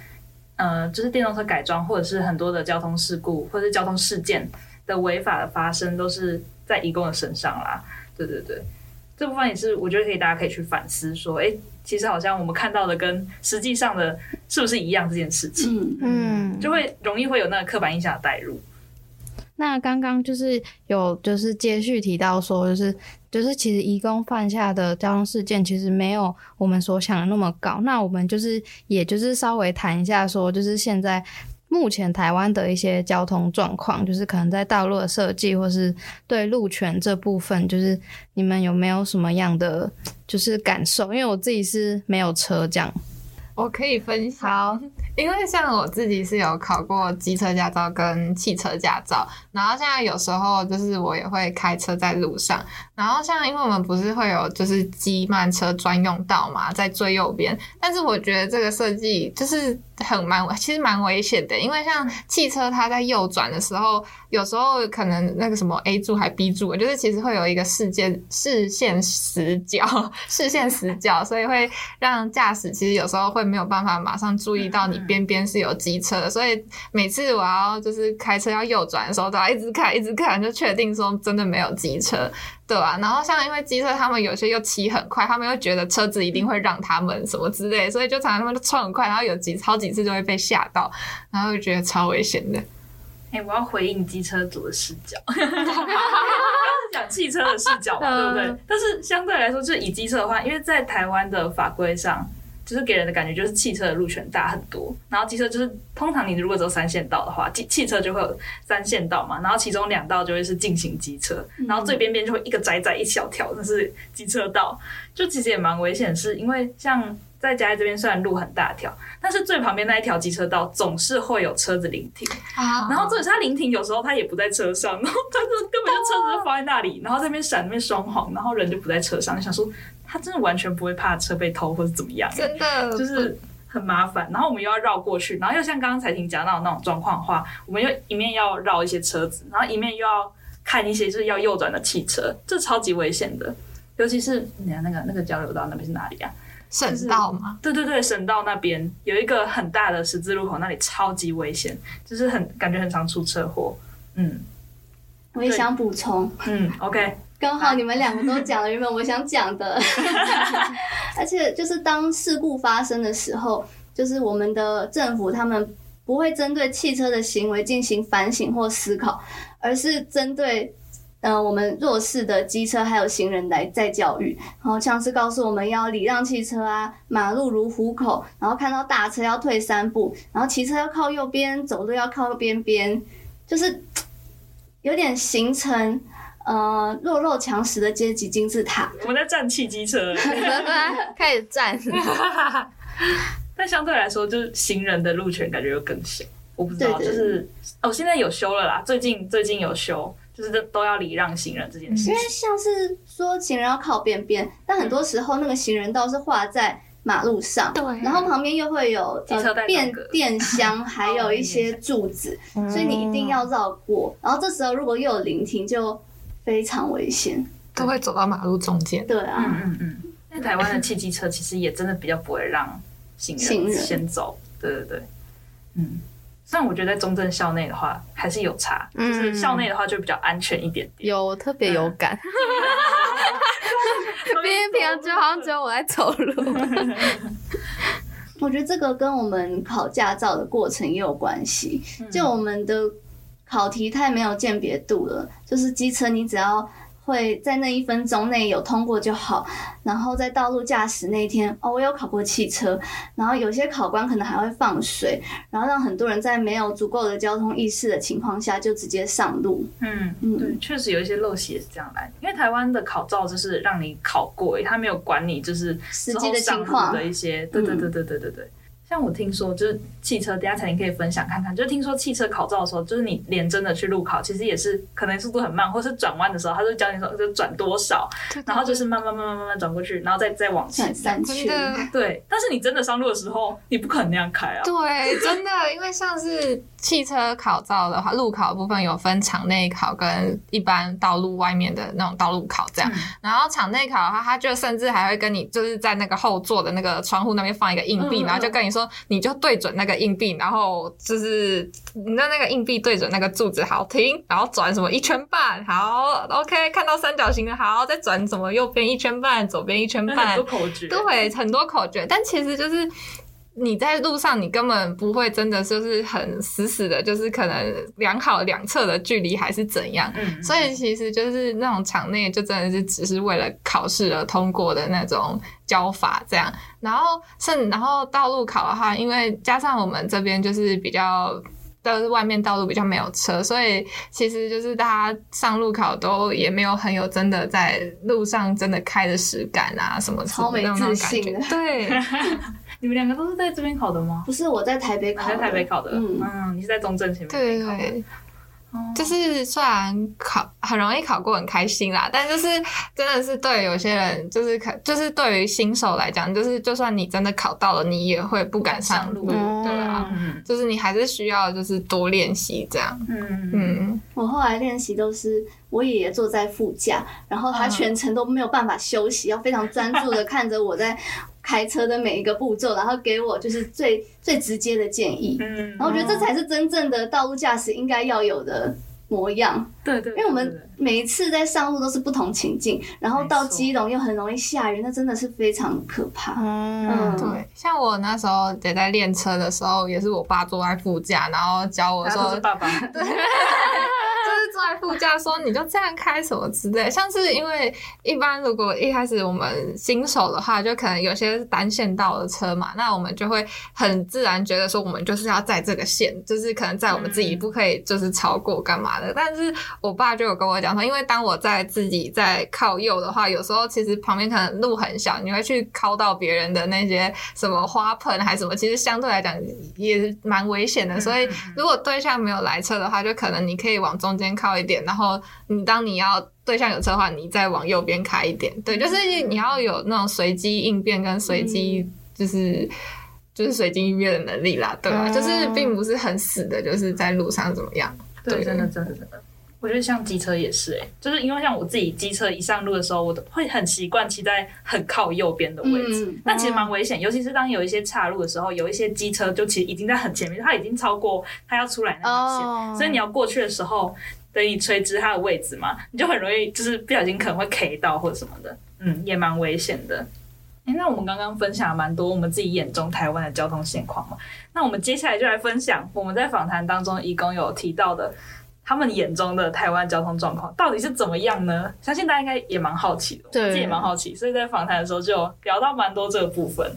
[0.55, 4.49] 呃，就是电动车改装或者是很多的交通事故或者是交通事件
[4.87, 7.83] 的违法的发生都是在移工的身上啦。
[8.17, 8.63] 对对对，
[9.15, 11.53] 这部分也是我觉得可以大家可以去反思说，哎。
[11.85, 14.17] 其实好像我们看到的跟实际上的
[14.49, 18.59] 是不是一样这件事情，嗯，就会容易会有那个刻板印象的带入。
[19.55, 22.95] 那刚刚就是有就是接续提到说，就是
[23.31, 27.79] 就是其实移工犯下的交通事件其实没有我们所想的那么高。
[27.83, 31.23] 那我们就是也就是稍微谈一下说，就是现在。
[31.67, 35.93] 目前台湾的一些交通状况，就是可能在道路的设计，或是
[36.25, 37.99] 对路权这部分，就是
[38.35, 39.91] 你们有没有什么样的
[40.25, 41.05] 就是感受？
[41.11, 42.93] 因为我自己是没有车这样。
[43.55, 44.81] 我可以分享，
[45.15, 52.63] 因为像我自己是有考过机车驾照跟汽车驾照，然后现在有时候就是我也会开车在路上，
[52.95, 69.86] 然后像因为我们不是会有就是机慢车专用道嘛，在最右边，但是我觉得这个设计就是很蛮，其实蛮危险的，因为像汽车它在右转的时候，有时候可能那个什么 A 柱还 B 柱，就是其实会有一个视线视线死角，
[70.27, 73.45] 视线死角，所以会让驾驶其实有时候会。
[73.45, 82.29] 没有办法马上注意到你边边是有机车的，所以每次我要就是开车要右转的时候，都要一直看一直看，就确定说真的没有机车，
[82.67, 82.97] 对啊？
[82.99, 90.91] 然后像因为机车他们有些又骑很快，他们又觉得车子一定会让他们什么之类，所以就常常他们都冲很快，然后有几好几次就会被吓到，
[91.32, 92.60] 然后就觉得超危险的。
[93.32, 95.17] 哎、欸，我要回应机车族的视角，
[96.91, 98.56] 讲汽车的视角嘛，对不对？
[98.67, 102.28] 但是相对来说，就是以机车的话，因为在台湾的法规上。
[102.65, 114.80] 就是给人的感觉就是汽车的路权大很多，然后机车就是通常你如果走三线道的话，汽汽车就会有三线道嘛，然后其中两道就会是进行机车，然后最边边就会一个窄窄一小条，那是机车道，
[115.13, 129.69] 就其实也蛮危险，是因为像在嘉义这边虽然路很大条，但是最旁边那一条机车道总是会有车子临停，啊，然后这是他临停有时候他也不在车上，然后他就根本就车子就放在那里，然后在那边闪那边双黄，然后人就不在车上，你想说。
[130.07, 133.37] 他真的完全不会怕车被偷或者怎么样，真的就是
[133.67, 134.29] 很麻烦。
[134.31, 140.31] 然后我们又要绕过去，然后又像刚刚才婷讲到的那种状况的话，我们又一面要绕一些车子，然后一面又要
[140.63, 143.55] 看一些就是要右转的汽车，这超级危险的。
[143.97, 146.29] 尤其是你看那个那个交流道那边是哪里啊？
[146.69, 147.57] 省道吗？
[147.61, 153.77] 对对对，省道那边有一个很大的十字路口，那里超级危险，就是很感觉很常出车祸。
[154.15, 154.41] 嗯，
[155.33, 156.29] 我也想补充。
[156.45, 157.15] 嗯，OK。
[157.37, 159.77] 刚好你们两个都讲了原本我想讲的，
[161.17, 169.21] 而且就是当事故发生的时候，就是我们的政府他们不会针对汽车的行为进行反省或思考，
[169.59, 170.73] 而是针对
[171.19, 183.01] 呃我们弱势的机车还有行人来在教育，然后像是告诉我们要礼让汽车啊，马路如虎口，然后看到大车要退三步，然后骑车要靠右边，走路要靠边边，
[183.45, 183.83] 就是
[184.83, 185.99] 有点形成。
[186.45, 188.91] 呃，弱肉强食的阶级金字塔。
[189.01, 190.13] 我们在站汽机车，
[191.17, 191.77] 开始站。
[193.58, 196.23] 但相对来说，就是行人的路权感觉又更小。
[196.55, 197.49] 我不知道，对对对，就是
[197.81, 198.81] 哦，现在有修了啦。
[198.86, 202.13] 最近最近有修，就是都都要礼让行人这件事情。
[202.13, 209.25] 因为像是说行人要靠边边，但很多时候那个行人道是画在马路上，对，然后旁边又会有
[209.67, 214.15] 变电箱，还有一些柱子，所以你一定要绕过。
[214.21, 216.01] 然后这时候如果又有临停，就
[216.45, 219.05] 非常危险，都会走到马路中间。
[219.05, 219.97] 对啊，嗯嗯嗯。
[220.29, 222.79] 那台湾的汽机车其实也真的比较不会让
[223.17, 224.38] 行人先走。
[224.60, 225.03] 对对对，
[225.73, 225.99] 嗯。
[226.45, 231.10] 虽然我觉得在中正校内的话还是有差，就是校内的话就比较安全一点点。
[231.10, 232.15] 有特别有感，
[234.43, 236.43] 别人平常就好像只有我在走路。
[238.39, 241.81] 我觉得这个跟我们考驾照的过程也有关系，
[242.12, 242.84] 就我们的。
[243.47, 246.67] 考题太没有鉴别度了，就是机车你只要
[247.05, 249.45] 会在那一分钟内有通过就好。
[249.84, 252.79] 然后在道路驾驶那一天，哦，我有考过汽车，
[253.13, 259.63] 然后有些考官可能还会放水，然后让很多人在没有足够的交通意识的情况下就直接上路。
[259.79, 268.49] 嗯嗯，对，确实有一些陋习也是这样来，因为台湾的考照就是让你考过，他没有管你就是实际的情况的一些，对对对对对对对。
[268.87, 271.55] 像我听说，就是汽车，等下才你可以分享看看。
[271.55, 278.07] 就是听说汽车考照的时候，就是你连真的去路考，其实也是可能速度很慢，或是转弯的时候，他就教你说就转多少，
[278.45, 281.89] 然后就是慢慢慢慢慢慢转过去，然后再再往前三圈。
[281.91, 284.61] 对，但是你真的上路的时候，你不可能那样开啊。
[284.63, 292.91] 对，真的，因为像是汽车考照的话，路考的部分有分场内考跟一般道路外面的那种道路考这样。
[292.93, 298.89] 嗯、然后场内考的话，他就甚至还会跟你就是在那个后座的那个窗户那边放一个硬币，嗯、然后就跟你说。
[299.07, 312.89] 你就对准那个硬币，然后就是你的那个硬币对准那个柱子，好停，然后转什么一圈半，好，OK，看到三角形的，好，再转什么右边一圈半，左边一圈半， 很多口诀，对，很多口诀，但其实就是。
[313.57, 320.11] 你在路上，你根本不会真的就是很死死的，就是可能量好两侧的距离还是怎样。
[320.15, 326.51] 嗯，所以其实就是那种场内就真的是只是为了考试而通过的那种教法这样。
[326.81, 331.41] 然后甚然后道路考的话，因为加上我们这边就是比较
[331.81, 341.39] 都是外面道路比较没有车，所以其实就是大家上路考都也没有很有真的在路上真的开的实感啊什么超没自信的。
[341.49, 341.89] 对。
[342.79, 344.23] 你们两个都是在这边考的吗？
[344.25, 345.91] 不是，我在台北考，在台北考的。
[345.93, 347.77] 嗯，嗯，你是在中正前面考的。
[347.77, 348.03] 对，对，对。
[348.93, 352.45] 就是虽然考很容易考过，很开心啦，但就是
[352.93, 359.38] 真的是对有些人，就是可就是对于新手来讲，就是就算你真的考到了，你也会不敢上路，对
[359.79, 362.99] 啊，嗯、就是你还是需要就是多练习这样。
[363.07, 370.97] 嗯嗯，我后来练习都是我爷爷坐在副驾，然后他全程都没有办法休息，要非常专注的 看着我在
[371.45, 375.38] 开车的每一个步骤，然后给我就是最最直接的建议。
[375.39, 378.75] 嗯，然后我觉得这才是真正的道路驾驶应该要有的
[379.08, 379.71] 模样。
[379.85, 386.33] 对对，因为我们每一次在上路都是不同情境，然后到基隆又很容易下雨，那真的是非常可怕。
[386.39, 387.47] 嗯，对。
[387.53, 392.67] 像我那时候也在练车的时候，也是我爸坐在副驾，然后教我说：“爸爸。
[392.91, 393.01] ”对。
[394.53, 409.11] 坐在副驾说：“你就这样开什么之类，像是因为一般如果一开始我们新手的话，就可能有些是单线道的车嘛，那我们就会很自然觉得说我们就是要在这个线，就是可能在我们自己不可以就是超过干嘛的。
[409.13, 419.35] 但是我爸就有跟我讲说，因为当我在自己在靠右的话，有时候其实旁边可能路很小，你会去靠到别人的那些什么花盆还是什么，其实相对来讲
[419.75, 420.99] 也蛮危险的。
[420.99, 428.53] 所以如果对象没有来车的话，就可能你可以往中间靠。”一点，然后你当你要对象有车的话，你再往右边开一点。
[428.61, 432.69] 对，就是你要有那种随机应变跟随机，就是、嗯、
[433.33, 435.09] 就是随机应变的能力啦，对吧？
[435.09, 437.93] 嗯、就是并不是很死的，就是在路上怎么样？
[438.23, 439.21] 对，对真的，真的，真的。
[439.59, 453.95] 我觉得像机车也是、欸，哎，就是因为像我自己机车一上路的时候，我都会很习惯骑在很靠右边的位置，嗯、但其实蛮危险，尤其是当有一些岔路的时候，有一些机车就其实已经在很前面，它已经超过它要出来那条线，哦、所以你要过去的时候。
[454.35, 460.05] 等你垂直它的位置嘛，你就很容易就是不小心可能会 K 到或者什么的，嗯，也蛮危险的。
[460.65, 464.17] 哎、欸，那我们刚刚分享了蛮多我们自己眼中台湾的交通现况嘛，
[464.51, 468.13] 那我们接下来就来分享我们在访谈当中一共有提到的
[468.65, 471.71] 他们眼中的台湾交通状况到底是怎么样呢？
[471.82, 476.69] 相信大家应该也蛮好奇的，对，我自己也蛮好奇，所以在访谈的时候就聊到蛮多这个部分。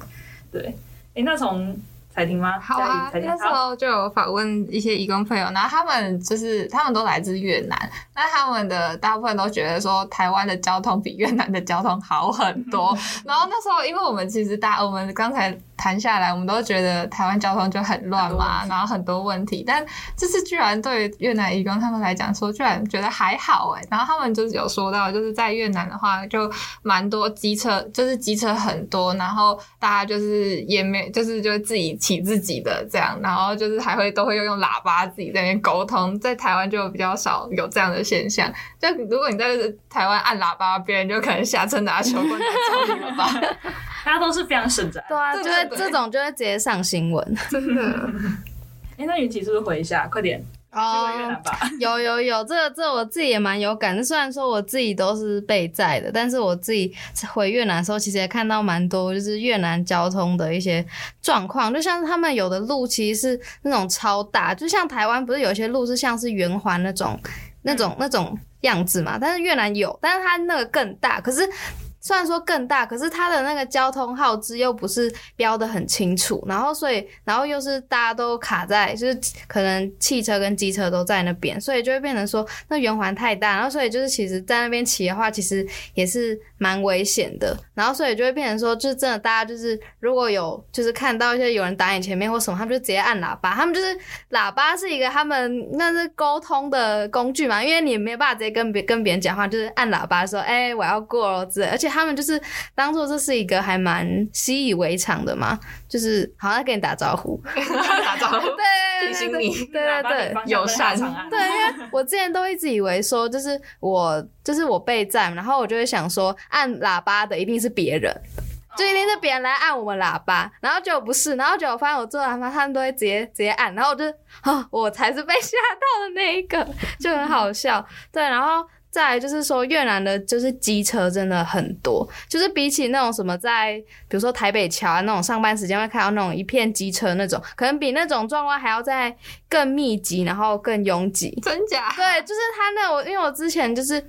[0.53, 0.75] 对，哎、
[1.15, 1.75] 欸，那从
[2.11, 2.59] 彩婷吗？
[2.61, 12.97] 好啊，那时候就有访问一些义工朋友，然后他们就是他们都来自越南，那他们的大部分都觉得说台湾的交通比越南的交通好很多。
[13.25, 19.85] 然后那时候，因为我们其实大我们刚才谈下来，我们都觉得台湾交通就很乱嘛，然后很多问题，但
[20.17, 23.83] 这次居然对越南移工他们来讲说，居然觉得还好哎。
[23.91, 26.51] 然后他们就是有说到，就是在越南的话，就
[26.83, 31.99] 蛮多机车，就是机车很多，然后大家就是也没就是就自己。
[31.99, 38.53] 骑自己的这样，然后就是还会都会用用喇叭自己在那边沟通，在台湾就比较少有这样的现象。
[38.81, 39.45] 就如果你在
[39.91, 43.29] 台湾按喇叭，别人就可能下车拿球棍来找你了吧？
[44.05, 45.05] 大家都是非常省着。
[45.09, 47.83] 对啊，就会这种就会直接上新闻，真的。
[48.97, 50.09] 哎、欸，那云奇是不是回一下？
[50.11, 50.43] 快点。
[50.71, 51.09] 哦，
[51.81, 54.05] 有有有，这个这个、我自己也蛮有感的。
[54.05, 56.95] 虽然说我自己都是被载的，但是我自己
[57.33, 60.85] 回越南的时候，其实也看到蛮多，就是越南交通的一些
[61.23, 61.73] 状况。
[61.73, 67.19] 就像他们有的路其实是那种超大，就像台湾不是有些路是像是圆环那种、
[67.63, 69.19] 那种、那种样子嘛？
[69.21, 71.21] 但是越南有，但是它那个更大。
[71.21, 71.49] 可是
[72.09, 93.95] 虽然说更大，可是它的那个交通号志又不是标得很清楚，然后所以，然后又是大家都卡在，就是可能汽车跟机车都在那边，所以就会变成说那圆环太大，然后所以就是其实在那边骑的话，其实也是蛮危险的，然后所以就会变成说，就是真的大家就是如果有就是看到一些有人挡你前面或什么，他们就直接按喇叭，他们就是
[94.31, 101.98] 喇叭是一个他们那是沟通的工具嘛，因为你没有办法直接跟别跟别人讲话，就是按喇叭说，哎、我要过了之类，而且。
[102.05, 102.41] 们就是
[102.75, 105.59] 当做这是一个还蛮习以为常的嘛，
[105.89, 107.41] 就是好像跟你打招呼，
[108.05, 110.97] 打招呼，对，提醒你，对对对，友善，
[111.31, 118.15] 对，因为我之前都一直以为说，就是我就是我被载，然后我就会想说，按喇叭的一定是别人，
[118.77, 124.05] 就一定是别人来按我们喇叭，然后结果不是，然后结果发现我做喇叭，他们都会直接直接按，然后我就
[124.43, 126.67] 啊，我才是被吓到的那一个，
[127.01, 128.67] 就很好笑，对，然后。
[128.99, 133.75] 再来就是说，越南的就是机车真的很多，就是比起那种什么在，
[134.09, 139.17] 比如说台北桥啊那种上班时间会看到那种一片机车那种，可能比那种状况还要再
[139.49, 141.31] 更密集，然后更拥挤。
[141.45, 141.93] 真假？
[141.95, 144.05] 对，就是他那我，因为我之前就是。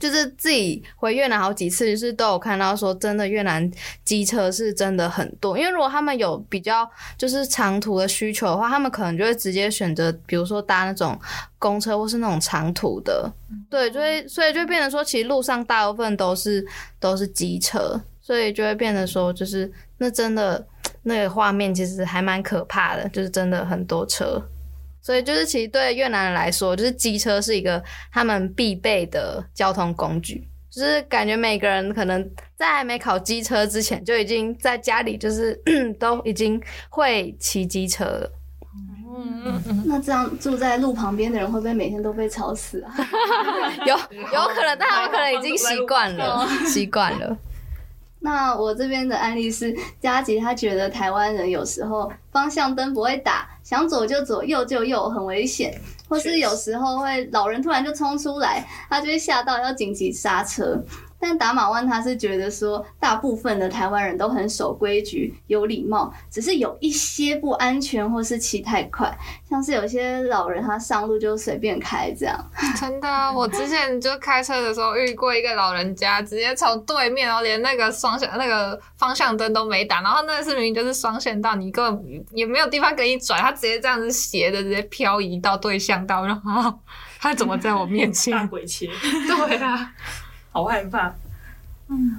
[0.00, 3.70] 就是自己回越南好几次，就是都有看到说，真的越南
[4.04, 5.58] 机车是真的很多。
[5.58, 11.18] 因为如果他们有比较就是长途的需求的话，他们可能就会直接选择，比如说搭那种
[11.58, 13.30] 公车或是那种长途的。
[13.70, 16.66] 对，就会所以就会变成说，其实路上大部分都是
[17.00, 20.64] 都是机车，所以就会变得说，就是那真的
[21.02, 24.42] 那个画面其实还蛮可怕的，就是真的很多车。
[25.08, 30.46] 所以就是，其实对越南人来说，就是机车是一个他们必备的交通工具。
[30.70, 35.58] 就是感觉每个人可能在还没考机车之前，就已经在家里就是
[35.98, 38.32] 都已经会骑机车了。
[39.16, 42.94] 嗯，那这样住在路旁边的人会不会每天都被吵死啊？
[43.86, 47.34] 有有可能，但他们可能已经习惯了，习惯了。
[48.20, 55.78] 那我这边的案例是，佳吉他觉得台湾人有时候方向灯不会打，想左就左，右就右，很危险。
[56.08, 60.82] 或是有时候会老人突然就冲出来，他就会吓到要紧急刹车。
[61.20, 69.12] 但达马湾他是觉得说，大部分的台湾人都很守规矩、有礼貌，只是有一些不安全或是骑太快，
[69.48, 72.50] 像是有些老人他上路就随便开这样。
[72.80, 86.72] 真的，我之前就开车的时候遇过一个老人家，直接从对面，然后连那个双向那个方向灯都没打，然后那个视频就是双线道，你根本也没有地方给你转，他直接这样子斜的直接漂移到对向道，然后
[87.18, 88.86] 他怎么在我面前大鬼切？
[89.26, 89.92] 对啊。
[90.58, 91.14] 好害怕，
[91.88, 92.18] 嗯，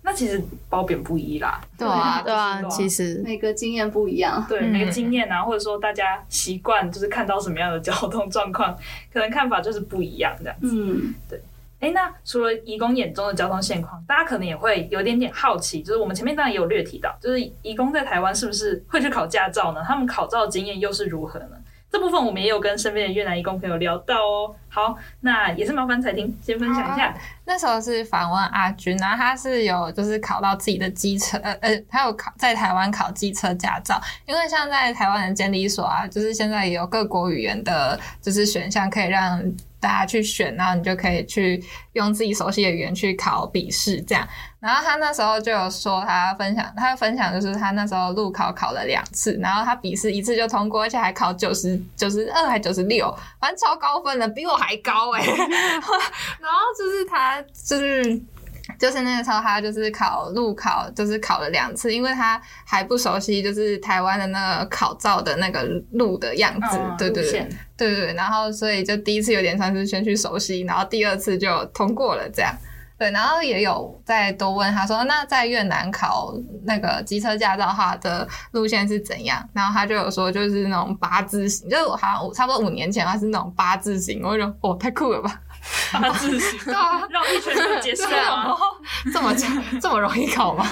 [0.00, 3.20] 那其实褒贬不一啦，对啊，对啊，其实。
[3.22, 8.74] 每个经验不一样，对，每个经验啊，或者说大家习惯就是看到什么样的交通状况，
[9.12, 11.38] 可能看法就是不一样这样子，嗯，对，
[11.80, 19.82] 哎、欸，那除了移工眼中的交通现况，大家可能也会有点点好奇，就是我们前面当然也有略提到，就是移工在台湾是不是会去考驾照呢？
[19.86, 21.56] 他们考照的经验又是如何呢？
[21.90, 24.54] 这部分我们也有跟身边的越南义工朋友聊到哦。
[24.68, 27.12] 好，那也是麻烦彩婷先分享一下。
[27.44, 34.00] 那时候是访问阿军，然后他是有就是考到自己的机车，呃呃，他有考在台湾考机车驾照。
[34.24, 39.42] 因为像在台湾的监理所啊，就是现在也有各国语言的，就是选项可以让
[39.80, 41.60] 大家去选，然后你就可以去
[41.94, 44.28] 用自己熟悉的语言去考笔试这样。
[44.60, 55.24] 然后他那时候就有说，他分享，他分享就是他那时候路考考了两次，然后他笔试一次就通过，而且还考九十九十二还九十六，反正超高分的，比我还高哎。
[55.24, 58.20] 然后就是他就是
[58.78, 72.54] 就是那个时候他就是考路考，就是考了两次，因为他还不熟悉就是台湾的那个考照的那个路的样子，哦、对对对对对，然后所以就第一次有点算是先去熟悉，然后第二次就通过了这样。
[73.00, 76.34] 对，然后也有再多问他说，那在越南考
[76.64, 79.42] 那个机车驾照的话的路线是怎样？
[79.54, 85.40] 然后他就有说，就是那种八字形，就好像差不多五年前他是那种八字形，我就说哦，太酷了吧，
[85.94, 88.54] 八字形，对啊， 绕一圈就结束了吗？
[89.10, 89.34] 这么
[89.80, 90.66] 这么容易考吗？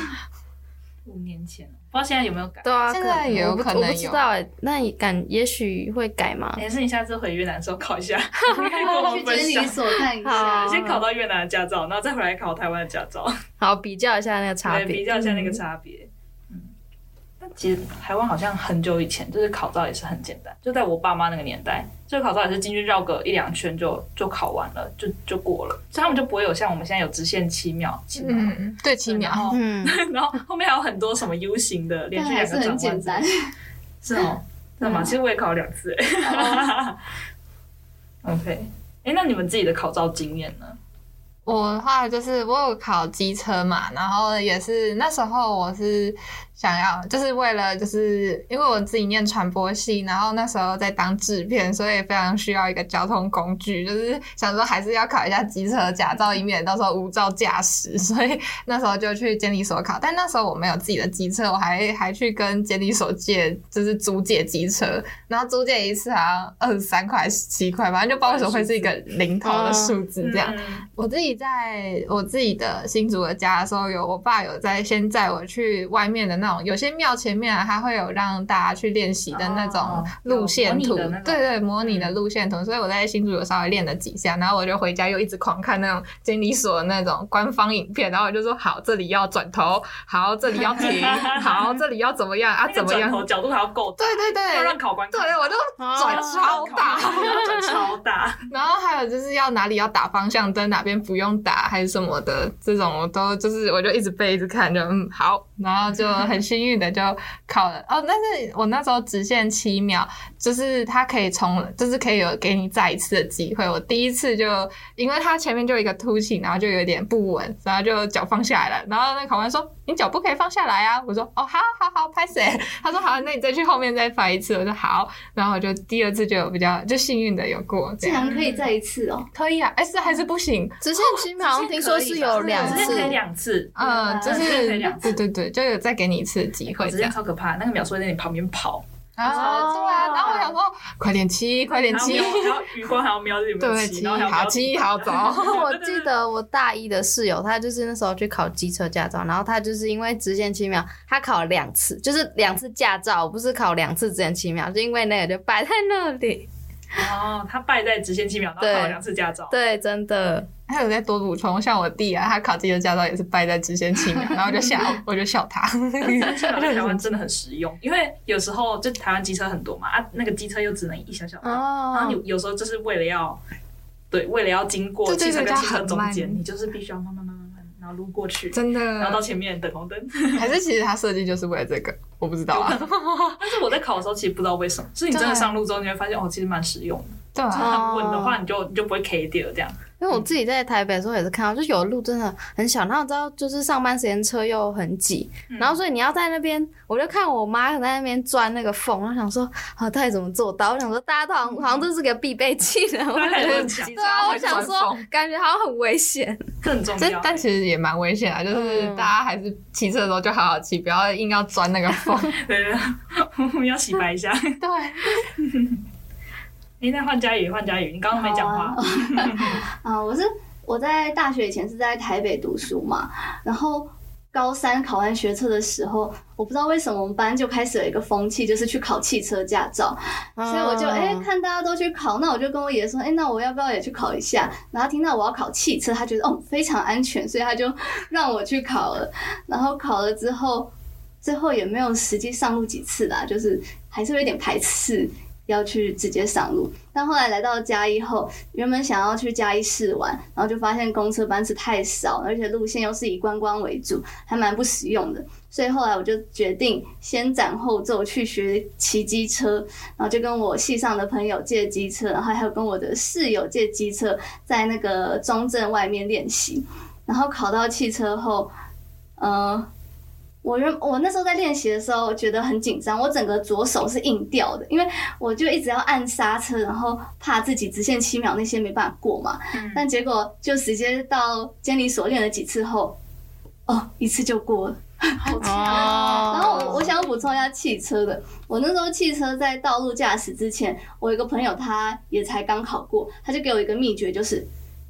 [1.07, 1.67] 五年前。
[1.91, 2.61] 不知道现在有没有改？
[2.63, 3.87] 对啊，现在也有可能有。
[3.87, 6.55] 我不知道哎，那你敢也许会改吗？
[6.61, 10.69] 也是你下次回越南的时候考一下， 去监理所看一下。
[10.69, 13.27] 先考到越南的驾照，然后再回来考台湾的驾照。
[13.57, 16.07] 好，比较一下那个差别，比较一下那个差别
[16.51, 16.61] 嗯。
[17.57, 33.23] 其实台湾好像很久以前就是考照也是很简单，就在我爸妈那个年代，这个考照也是进去绕个一两圈就就考完了，就就过了，所以他们就不会有像我们现在有直线七秒，七秒，嗯，对，七秒，嗯， 然后后面还有很多什么 U 型的连续两个转弯，很简单，
[34.03, 34.43] 是哦，
[34.79, 36.97] 那么其实我也考了两次，哎，
[38.33, 38.67] OK，
[39.05, 40.67] 哎，那你们自己的考照经验呢？
[41.53, 46.15] 我的话就是我有考机车嘛，然后也是那时候我是。
[46.59, 57.97] 想要就是为了就是因为我自己念传播系，然后那时候在当制片，所以非常需要一个交通工具，就是想说还是要考一下机车驾照，以免到时候无照驾驶。
[57.97, 70.53] 所以那时候就去监理所考，但那时候我没有自己的机车，我还还去跟监理所借，就是租借机车，然后租借一次好像二十三块、十七块，反正就不知道为什么会是一个零头的数字这样。
[70.97, 76.65] 我自己在我自己的新竹的家的时候，有我爸有在先载我去外面的那种。
[76.65, 82.65] 有些庙前面啊，它会有让大家去练习的那种路线图，对对，模拟的路线图。
[82.65, 91.01] 所以我在新竹有稍微练了几下，然后我就回家又一直狂看那种监理所的那种官方影片，然后我就说好，这里要转头，好，这里要停，
[91.41, 92.67] 好，这里要怎么样啊？
[92.75, 93.09] 怎么样？
[93.27, 96.99] 角度还要够，对对对，要让考官对，我就转超大，
[97.47, 98.37] 转超大。
[98.51, 106.39] 然后还有就是要哪里要打方向灯，哪边不用打还是什么的，这种我都就是我就一直背一直看，就嗯好，然后就很。
[106.49, 107.03] 幸运的就
[107.47, 110.09] 考了哦，但是我那时候直线七秒，
[110.39, 113.69] 就是他可以从，就是可以有给你再一次的机会。
[113.69, 114.47] 我第一次就，
[114.95, 118.87] 因为他前面就有一个凸起，然后就有点不稳，然后就脚放下来了。
[118.89, 122.43] 然后那考官说：“你脚不可以放下来啊！”我说：“哦，好好好，拍谁。
[122.83, 130.71] ”他说：“好，那你再去后面再发一次。”我说：“好。”然后我就第二次就有比较就幸运的有过，竟然可以再一次哦，可以啊，哎是还是不行，
[131.19, 138.85] 直线七秒，听说是有两次，可以两次，嗯，就是对对对，就有再给你一次机会，直线超可怕，那个秒数在你旁边跑。
[139.17, 140.61] 啊，对啊，然后我想说，
[140.97, 145.11] 快点骑，快点骑，然后余光还要瞄着有没有骑，好骑好走。
[145.11, 156.49] 我记得我大一的室友，他就是那时候去考机车驾照，然后他就是因为直线七秒，他考了两次，就是两次驾照，不是考两次直线七秒，就因为那个就摆在那里。
[157.11, 159.49] 哦，他败在直线七秒，然后考了两次驾照。
[159.51, 160.47] 对，真的。
[160.69, 165.67] 还有再多补充，像我弟啊，他考机车驾照也是败在直线七秒，然后就笑， 我就笑他。
[165.79, 173.39] 直线七秒在台湾真的很实用，因为有时候就台湾机车很多嘛，啊，那个机车又只能一小小然后你有时候就是为了要，
[174.11, 179.99] 对，为了要经过汽车跟汽车中间，你就是必须要慢慢慢慢慢，然后撸过去，真的，然后到前面等红灯。
[180.39, 182.77] 还是其实他设计就是为了这个，我不知道啊。
[183.41, 187.05] 但是我在考的时候其实不知道为什么，是你真的上路之后你会发现，哦，其实蛮实用的。
[187.33, 189.71] 对，很稳的话，你就你就不会 K 掉这样。
[190.01, 200.73] 因为我自己在台北的时候也是看到，就有的路真的很小，然后知道就是上班时间车又很挤，嗯、然后所以你要在那边，我就看我妈在那边钻那个缝，然后想说啊，到底怎么做到？
[200.73, 207.21] 我想说大家都好像、嗯、好像这是个必备技能，我觉得对啊，我想说感觉好像很危险，更重要。
[207.21, 212.17] 但其实也蛮危险啊，就是大家还是骑车的时候就好好骑，不要硬要钻那个缝。
[212.47, 212.73] 对，
[213.37, 214.33] 我们要洗白一下。
[214.39, 215.98] 对。
[216.81, 218.75] 哎，那换佳宇，换佳宇，你刚刚没讲话。
[219.83, 220.23] 啊，我是
[220.65, 223.11] 我在大学以前是在台北读书嘛，
[223.43, 223.89] 然后
[224.31, 229.99] 高三考完学测的时候，我不知道为什么我们班就开始有一个风气，就是去考汽车驾照，
[230.37, 234.49] 所以我就哎、欸、看大家都去考，那我就跟我爷说，哎、欸，那我要不要也去考一下？
[234.71, 237.73] 然后听到我要考汽车，他觉得哦非常安全，所以他就
[238.09, 239.11] 让我去考了。
[239.49, 240.71] 然后考了之后，
[241.21, 245.11] 最后也没有实际上路几次啦，就是还是有点排斥。
[245.49, 255.25] 要去直接上路，但后来来到嘉义后，原本想要去嘉义试玩，然后就发现公车班次太少，而且路线又是以观光为主，还蛮不实用的。
[255.49, 266.63] 所以后来我就决定先斩后奏去学骑机车，然后就跟我系上的朋友借机车，然后还有跟我的室友借机车，在那个中正外面练习。
[267.07, 268.51] 然后考到汽车后，
[269.15, 269.67] 呃。
[270.49, 274.89] 我原我那时候在练习的时候觉得很紧张，我整个左手是硬掉的，因为
[275.19, 279.39] 我就一直要按刹车，然后怕自己直线七秒那些没办法过嘛。
[279.55, 282.99] 嗯、但结果就直接到监理所练了几次后，
[283.67, 284.77] 哦，一次就过了，
[285.21, 285.55] 好强！
[285.55, 294.49] 哦、然后我我想要补充一下汽车的，我那时候汽车在道路驾驶之前，我有一个朋友他也才刚考过，他就给我一个秘诀，就是。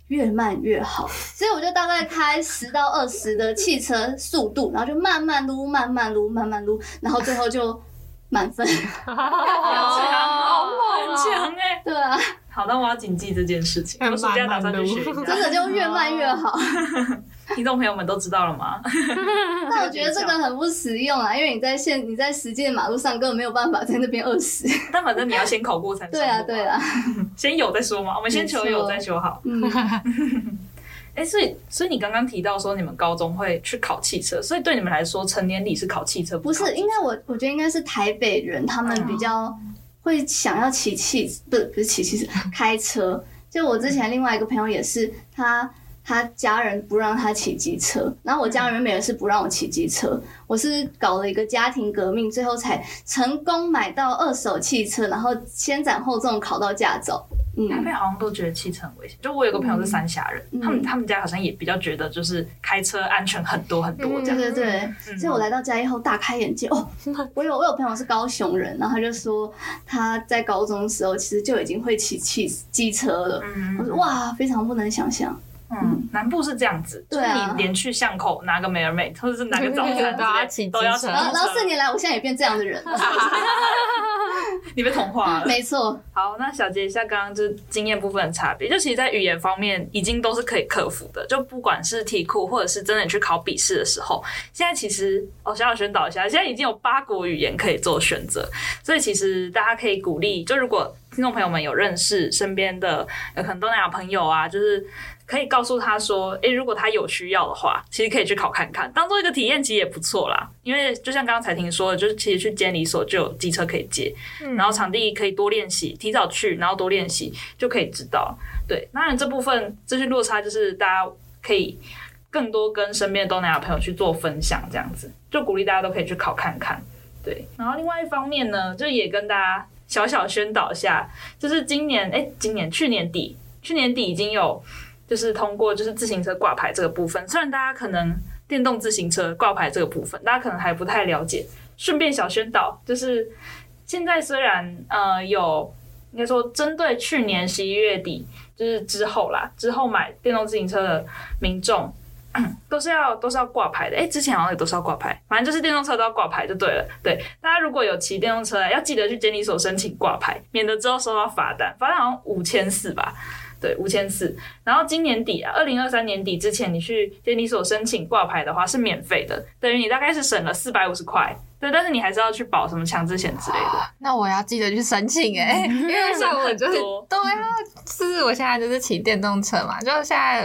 [0.08, 7.78] 越慢越好，所以我就大概开十到二十的汽车速度，然后就慢慢撸，慢慢撸，慢慢撸，然后最后就
[8.30, 8.66] 满分。
[9.04, 9.22] 好强，
[10.28, 11.82] 好猛，很强哎！
[11.84, 12.18] 对啊，
[12.50, 16.58] 好，那我要谨记这件事情，我暑假打算去学一下，真的就越慢越好。
[17.56, 18.80] 听众朋友们都知道了吗？
[19.70, 24.66] 那我觉得这个很不实用啊，因为你在现你在实际的马路上根本没有办法在那边饿死。
[24.92, 26.12] 但反正你要先考过才能。
[26.12, 26.80] 对啊，对啊，
[27.36, 28.16] 先有再说嘛。
[28.16, 29.40] 我们先求有再求好。
[29.44, 29.62] 嗯。
[31.14, 36.76] 哎、欸，所以所以你刚刚提到说你们高中会去考汽车，所以对你们来说成年礼是考汽车，不，汽车不是？
[36.76, 39.58] 应该我我觉得应该是台北人他们比较
[40.02, 43.24] 会想要骑汽，不是不是骑汽车，开车。
[43.50, 45.68] 就我之前另外一个朋友也是他。
[46.08, 57.22] 他家人不让他骑机车，然后我家人原本也是不让我骑机车，我是搞了一个家庭革命，最后才成功买到二手汽车，然后先斩后奏考到驾照。
[57.58, 64.38] 嗯，台北好像都觉得汽车很危险，就我有个朋友是三峡人，嗯、他们他们家好像也比较觉得就是开车安全很多很多这样。
[64.38, 66.88] 对对对，嗯、所以我来到家以后大开眼界哦。
[67.34, 69.52] 我有我有朋友是高雄人，然后他就说
[69.84, 73.42] 他在高中的时候其实就已经会骑汽机车了。
[73.44, 75.38] 嗯，我说哇，非常不能想象。
[75.70, 81.06] 嗯，南部是这样子，就是你连去巷口拿个美而美，或者是拿个早餐 都要骑都要骑。
[81.06, 82.92] 然后然后四年来，我现在也变这样的人了。
[84.74, 86.00] 你被同化了， 没错。
[86.12, 91.26] 好，那小结一下刚刚就是经验部分的差别，就其实，在语言方面已经都是可以克服的。
[91.26, 98.48] 就不管是题库，或者是真的去考笔试的时候，现在其实哦，小小宣导一下，现在已经有八国语言可以做选择，
[98.82, 103.06] 所以其实大家可以鼓励，就如果听众朋友们有认识身边的
[103.36, 104.86] 有可能东南亚朋友啊，就是。
[105.28, 110.48] 可以告诉他说，诶、欸，如果他有需要的话，其实可以去考看看，当做一个体验，其实也不错啦。
[110.62, 114.10] 因为就像刚刚才听说的，就是其实去监理所就有机车可以借，
[114.42, 118.34] 嗯、然后场地可以多练习，提早去，然后多练习就可以知道。
[118.66, 121.10] 对，当然这部分资讯落差就是大家
[121.42, 121.78] 可以
[122.30, 126.82] 更多跟身边的东南亚朋友去做分享，这样子就鼓励大家都可以去考看看。
[127.22, 131.06] 对，然后另外一方面呢，就也跟大家小小宣导一下，
[131.38, 134.64] 就是今年，哎、欸，今年去年底，去年底已经有。
[135.08, 138.14] 就是通过就是自行车挂牌这个部分，虽然大家可能
[138.46, 141.46] 电动自行车挂牌这个部分，大家可能还不太了解。
[141.76, 143.26] 顺便小宣导，就是
[143.86, 145.72] 现在虽然呃有
[146.12, 151.06] 应该说针对去年十一月底就是之后啦，之后买电动自行车的
[151.40, 151.92] 民众
[152.68, 153.96] 都是要都是要挂牌的。
[153.96, 156.86] 诶、欸，之前好像也都是要挂牌，反正就是电动车都要挂牌就对了。
[157.02, 163.14] 对，大家如果有骑电动车，要记得去监理所申请挂牌，免得之后收到罚单，罚单好像五千四吧。
[163.60, 164.36] 对，五千四。
[164.64, 171.36] 然后今年底啊，二零二三年底之前，你去监理所申请挂牌的话是免费的，等于你大概是省了四百五十块。
[171.60, 173.90] 对，但是你还是要去保什么强制险之类的。
[173.98, 176.78] 那我要记得去申请哎、欸、 因为像我就是
[177.08, 177.44] 对啊，
[177.84, 180.44] 就是我现在就是骑电动车嘛，就现在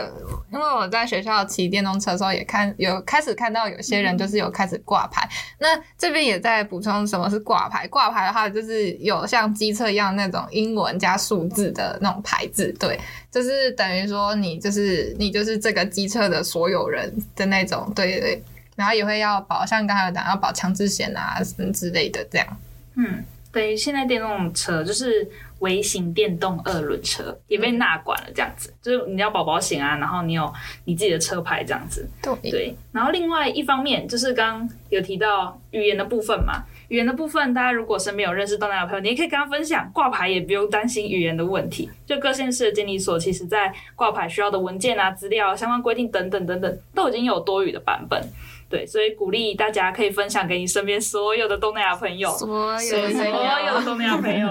[0.52, 5.24] 因为我在学校骑电动车的时候也看有开始看到有些人就是有开始挂牌。
[5.24, 7.88] 嗯、那这边也在补充什么是挂牌？
[7.90, 13.00] 挂牌的话就是有像机车一样那种英文加数字的那种牌子，对，
[13.32, 18.44] 就是等于说你就是你就是这个机车的所有人的那种，对对对。
[18.76, 22.48] 然后也会要保，像刚才有讲要保强制险啊什么之类的，这样。
[22.96, 25.28] 嗯，对，现在电动车就是
[25.60, 30.52] 微型电动二轮车也被纳管了，这样子，嗯、就是你要保保险啊，然后你有
[30.86, 32.08] 你自己的车牌这样子。
[32.22, 32.76] 对，对。
[32.92, 41.90] 然后另外一方面就是刚刚有提到语言的部分嘛，语言的部分，大家如果身边有认识东南亚朋友，你也可以跟他分享挂牌，也不用担心语言的问题。
[42.06, 48.22] 就各县市的监理所，其实在挂牌需要的文件啊、资料、相关规定等等等等，都已经有多语的版本。
[48.74, 54.50] 对，所以鼓励大家可以分享给你身边所有的东南亚朋友，所有的所有的东南亚朋友。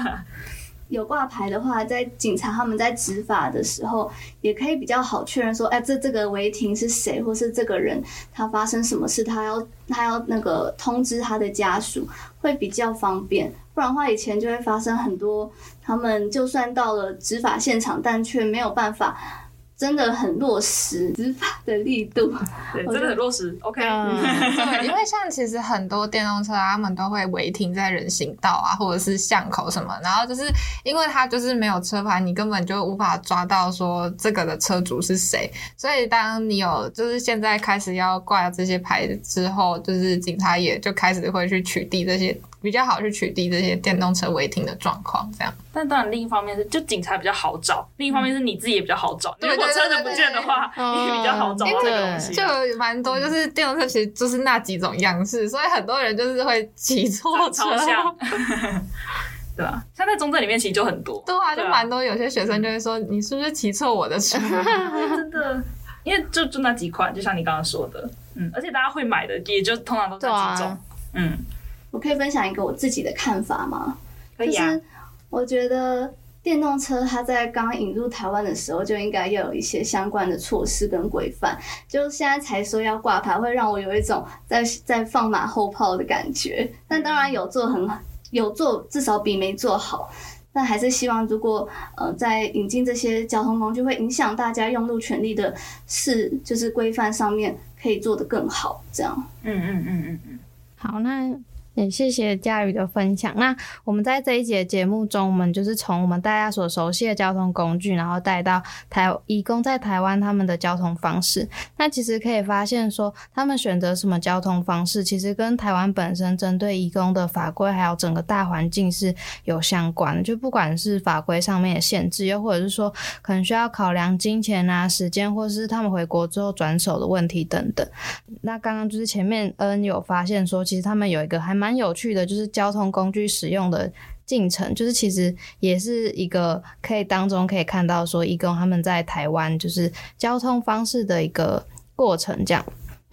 [0.88, 12.08] 有挂牌的话，在警察他们在执法的时候，也可以比较好确认说，哎，这这个违停是谁，或是这个人他发生什么事，他要他要那个通知他的家属，
[12.40, 13.52] 会比较方便。
[13.74, 19.18] 不然的话，以前就会发生很多，他们就算到了执法现场，但却没有办法。
[19.76, 22.32] 真的很落实执法的力度，
[22.72, 23.56] 对，真的很落实。
[23.60, 30.42] OK，嗯， 对，因为像其实很多电动车啊，他们都会违停在人行道啊，或者是巷口什么，然后就是
[30.84, 35.50] 因为他就是没有车牌，你根本就无法抓到说这个的车主是谁。
[35.76, 42.38] 所以当你有就是现在开始要挂这些牌之后，就是警察也就开始会去取缔这些。
[42.64, 45.52] 比较好去取缔这些电动车违停的状况，这样。
[45.70, 49.36] 但当然，另一方面是就警察比较好找，另一方面是你自己也比较好找。
[49.38, 52.32] 如果车子不见的话，你也比较好找这个东西。
[52.32, 52.42] 就
[52.78, 57.64] 蛮多，就是电动车其实就是那几种样式，所以很多人就是会骑错车。
[59.56, 61.22] 对啊，像在中正里面其实就很多。
[61.26, 62.02] 对啊，就蛮多。
[62.02, 64.38] 有些学生就会说：“你是不是骑错我的车？”
[65.14, 65.62] 真的，
[66.02, 70.78] 因为就就那几款，就像你刚刚说的，嗯，而且大家会买的，也就通常都是这几种，
[71.12, 71.38] 嗯。
[71.94, 73.96] 我可以分享一个我自己的看法吗？
[74.36, 74.66] 可以啊。
[74.66, 74.82] 就是
[75.30, 81.56] 我觉得电动车它在刚引入台湾的时候就应该要有一些相关的措施跟规范。
[81.86, 86.68] 就现在才说要挂牌，会让我有一种在在放马后炮的感觉。
[86.88, 87.88] 但当然有做很
[88.32, 90.10] 有做，至少比没做好。
[90.52, 95.54] 但还是希望，如果呃在引进这些交通工具会影响大家用路权利的
[95.86, 98.82] 事，就是规范上面可以做得更好。
[98.92, 99.28] 这样。
[99.44, 100.38] 嗯嗯嗯嗯嗯。
[100.76, 101.32] 好，那。
[101.74, 103.34] 也谢谢佳宇的分享。
[103.36, 103.54] 那
[103.84, 111.48] 我们在这一节节目中，我们就是从我们大家所熟悉的交通工具，然后带到台移工在台湾他们的交通方式。
[111.76, 119.12] 那其实可以发现说，他们选择什么交通方式，其实跟台湾本身针对移工的法规还有整个大环境是
[119.42, 120.22] 有相关的。
[120.22, 122.88] 就不管是法规上面的限制，又或者是说
[123.20, 127.84] 可能需要考量金钱啊、时间，或者是他们回国之后转手的问题等等。
[128.42, 131.63] 那刚刚就是前面恩有发现说，其实他们有一个还蛮。
[131.64, 133.90] 蛮有趣的，就是交通工具使用的
[134.26, 142.62] 进程，就是其实也是一个可以当中可以看到说，义工他们在台湾就是交通方式的一个过程，这样。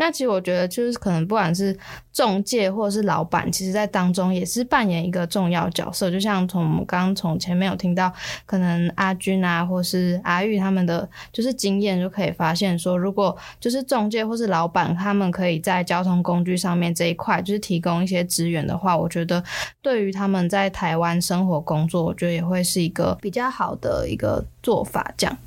[0.02, 1.78] 那其实我觉得，就是可能不管是
[2.12, 6.10] 中介或者是老板，其实在当中也是扮演一个重要角色。
[6.10, 8.12] 就像从我们刚刚从前面有听到，
[8.48, 19.44] 可能阿军啊，或是阿玉他们的就是经验，就可以发现说，如果就是中介或是老板，他们可以在交通工具上面这一块，就是提供一些资源的话，我觉得
[19.84, 25.14] 对于他们在台湾生活工作，我觉得也会是一个比较好的一个做法。
[25.16, 25.38] 这样，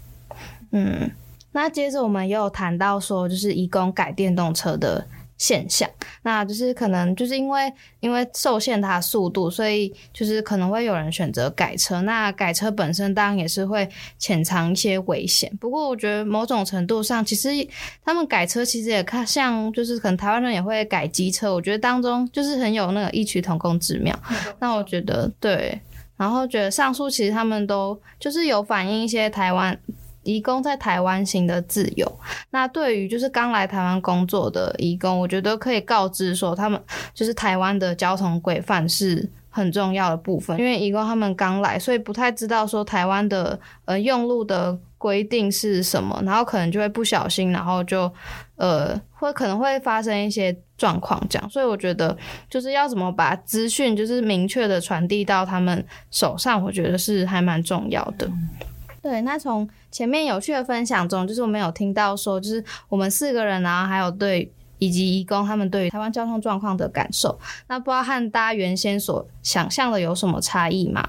[0.70, 1.10] 嗯。
[1.54, 5.88] 那接着我们也有谈到说，就是移工改电动车的现象，
[6.22, 12.02] 那就是可能就是因为因为受限它的速度，所以就是可能会有人选择改车。
[12.02, 13.88] 那改车本身当然也是会
[14.18, 15.48] 潜藏一些危险。
[15.60, 17.50] 不过我觉得某种程度上，其实
[18.04, 21.54] 他们改车其实也看像就是可能台湾人也会改机车。
[21.54, 24.18] 我觉得当中就是很有那个异曲同工之妙。
[24.58, 25.80] 那我觉得对，
[26.16, 29.78] 然后觉得上述其实他们都就是有反映一些台湾。
[30.24, 32.20] 移工在台湾行的自由，
[32.50, 36.80] 那对于就是刚来台湾工作的移工，我觉得可以告知说，他们
[37.12, 40.58] 就是台湾的交通规范是很重要的部分。
[40.58, 48.10] 因为移工他们刚来，所以不太知道说台湾的呃用路的规定是什么，然后可能就会不小心，然后就
[48.56, 51.50] 呃会可能会发生一些状况这样。
[51.50, 52.16] 所以我觉得
[52.48, 58.28] 就是要怎么把资讯就是明确的传递到他们手上，我觉得是还蛮重要的。
[59.04, 67.38] 对，那从前面有趣的分享中，就是我们有听到说，就是我们四个人，然后还有对以及移工他们对于台湾交通状况的感受，
[67.68, 71.06] 那不知道和大家原先所想象的有什么差异吗？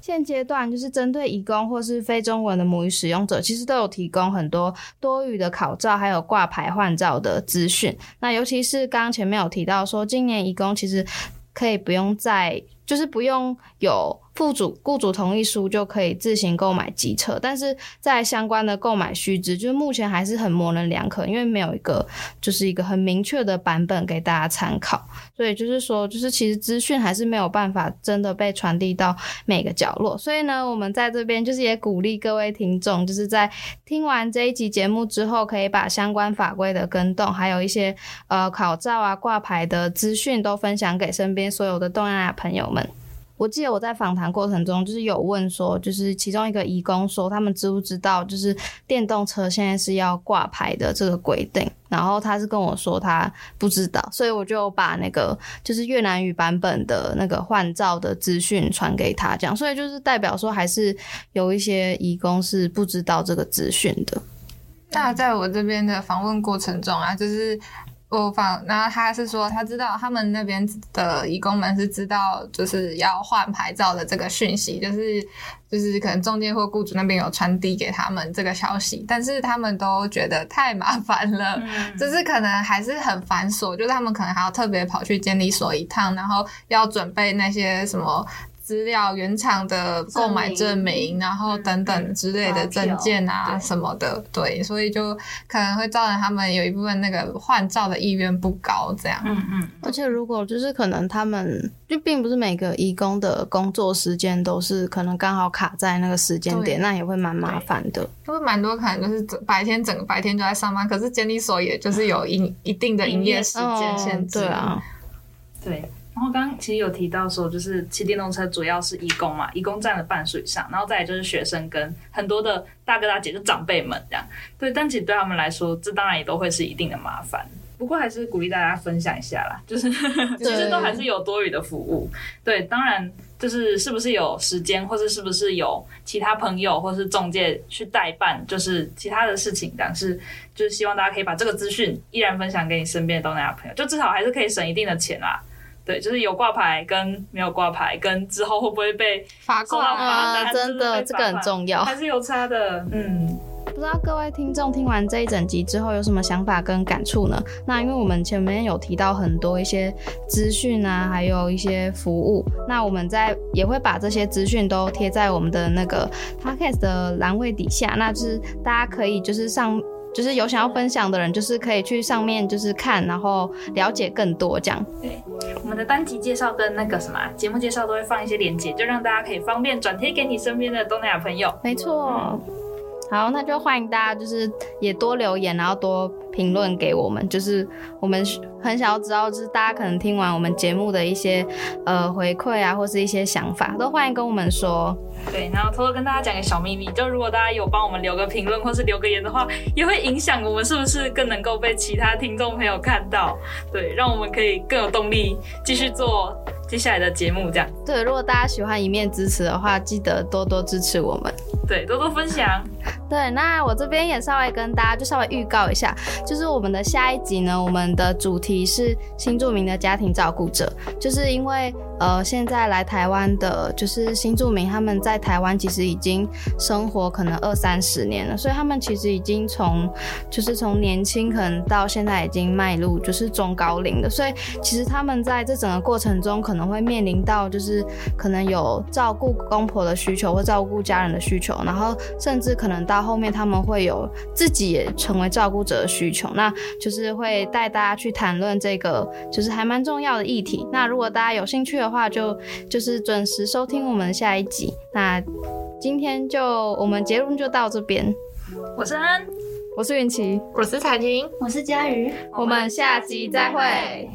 [0.00, 7.98] 现阶段就是针对移工或是非中文的母语使用者，其实都有提供很多多语的考照，还有挂牌换照的资讯。
[8.20, 11.04] 那尤其是刚刚前面有提到说，今年移工其实
[11.52, 14.16] 可以不用再，就是不用有。
[14.36, 22.06] 雇主、雇主同意书就可以自行购买机车，但是在相关的购买须知，就是目前还是很模棱两可，因为没有一个
[22.40, 25.02] 就是一个很明确的版本给大家参考，
[25.36, 29.16] 所以就是说，就是其实资讯还是没有办法真的被传递到
[29.46, 30.16] 每个角落。
[30.18, 33.50] 所以呢，我们在这边就是也鼓励各位听众，就是在
[33.84, 37.96] 听完这一集节目之后，可以把相关法规的更动，还有一些
[38.28, 42.86] 呃考照啊、挂牌的资讯都分享给身边所有的东南亚朋友们。
[43.36, 48.56] 我记得我在访谈过程中，就是有问说，就是其中一个移工说，他们知不知道，就是
[48.86, 60.96] 电动车现在是要挂牌的这个规定，然后他是跟我说他不知道，所以我就把那个就是越南语版本的那个换照的资讯传给他，这样，所以就是代表说还是
[61.32, 64.22] 有一些移工是不知道这个资讯的。
[64.92, 67.58] 那在我这边的访问过程中啊，就是。
[68.08, 75.20] 我访，然后他是说，他知道他们那边的移工们是知道，就是要换牌照的这个讯息，就是
[75.68, 88.24] 就是可能中介或雇主那边有传递给他们这个消息，但是他们都觉得太麻烦了，嗯、就是可能还是很繁琐，就是他们可能还要特别跑去监理所一趟，然后要准备那些什么。
[88.66, 95.14] 资料原厂的购买证明，然后等等之类的证件啊什么的，对，所以就
[95.46, 99.22] 可能会造成他们有一部分那个换照的意愿不高，这样。
[99.24, 99.68] 嗯嗯。
[99.82, 108.02] 而且如果就是可能他们就并不是每个义工的工作时间都是可能刚好卡在那个时间点，那也会蛮麻烦的。
[108.26, 114.40] 因为蛮多可能就是白天整个白天都在上班，可是监理所也就是有一一定的营业时间限制。
[114.40, 114.82] 对啊，
[115.62, 115.88] 对。
[116.16, 124.26] 然后刚刚其实有提到说，就是骑电动车主要是义工嘛，义工占了半数以上，然后再来就是学生跟很多的大哥大姐，就长辈们这样。
[124.58, 127.46] 对，但其实对他们来说，这当然也都会是一定的麻烦。
[127.76, 129.90] 不过还是鼓励大家分享一下啦，就是
[130.40, 132.08] 其实都还是有多余的服务。
[132.42, 140.18] 对，当然就是是不是有时间，或是是不是有其他朋友或是中介去代办，就是其他的事情，但是
[140.54, 145.38] 就是希望大家可以把这个资讯依然分享给你身边的东南亚朋友，就至少还是可以省一定的钱啦。
[145.86, 150.52] 对，就是有挂牌跟没有挂牌，跟之后会不会被罚款啊？
[150.52, 152.84] 真的，这个很重要，还是有差的。
[152.90, 157.40] 嗯，不知道各位听众听完这一整集之后有什么想法跟感触呢？
[157.64, 159.94] 那因为我们前面有提到很多一些
[160.28, 166.10] 资讯啊，还有一些服务，那我们在也会把这些资讯都贴在我们的那个
[166.42, 169.80] podcast 的栏位底下，那就是大家可以就是上。
[170.16, 174.82] 就是有想要分享的人，就是可以去上面就是看，然后了解更多这样。
[175.02, 175.22] 对，
[175.62, 181.52] 我们的单集介绍跟那个什么节目介绍都会放一些链接，就让大家可以方便转贴给你身边的东南亚朋友。
[181.62, 182.10] 没错。
[182.18, 182.40] 嗯
[183.08, 184.50] 好，那就欢迎大家，就是
[184.80, 187.64] 也多留言，然后多评论给我们，就是
[188.00, 188.24] 我们
[188.60, 191.46] 很想要知道，就是大家可能听完我们节目的一些
[191.84, 194.96] 呃回馈啊，或是一些想法，都欢迎跟我们说。
[195.32, 203.36] 对，然后偷偷跟大家讲个小秘密，就如果大家有帮我们留个评论或是留个言的话，也会影响我们是不是更能够被其他听众朋友看到，
[203.72, 206.36] 对，让我们可以更有动力继续做
[206.68, 207.68] 接下来的节目，这样。
[207.84, 211.32] 对，如果大家喜欢一面之词的话，记得多多支持我们。
[211.68, 212.64] 对，多多分享。
[213.10, 221.74] 对，那我这边也稍微跟大家就稍微预告一下，就是我们的下一集呢，我们的主题是新住民的家庭照顾者，就是因为。
[221.98, 229.88] 呃，现在来台湾的，就是新住民，他们在台湾其实已经生活可能二三十年了，所以他们其实已经从，
[230.30, 237.84] 就是从年轻可能到现在已经迈入就是中高龄的，所以其实他们在这整个过程中可能会面临到就是
[238.16, 250.66] 可能有照顾公婆的需求或照顾家人的需求，然后甚至可能到后面他们会有自己也成为照顾者的需求，那就是会带大家去谈论这个就是还蛮重要的议题。
[250.72, 252.38] 那如果大家有兴趣的话，就
[252.70, 254.72] 就是准时收听我们下一集。
[254.92, 255.05] 那
[255.80, 258.14] 今天就我们结论就到这边。
[258.76, 259.26] 我是安，
[259.76, 264.08] 我是云奇，我是彩婷，我是佳瑜，我们下集再会。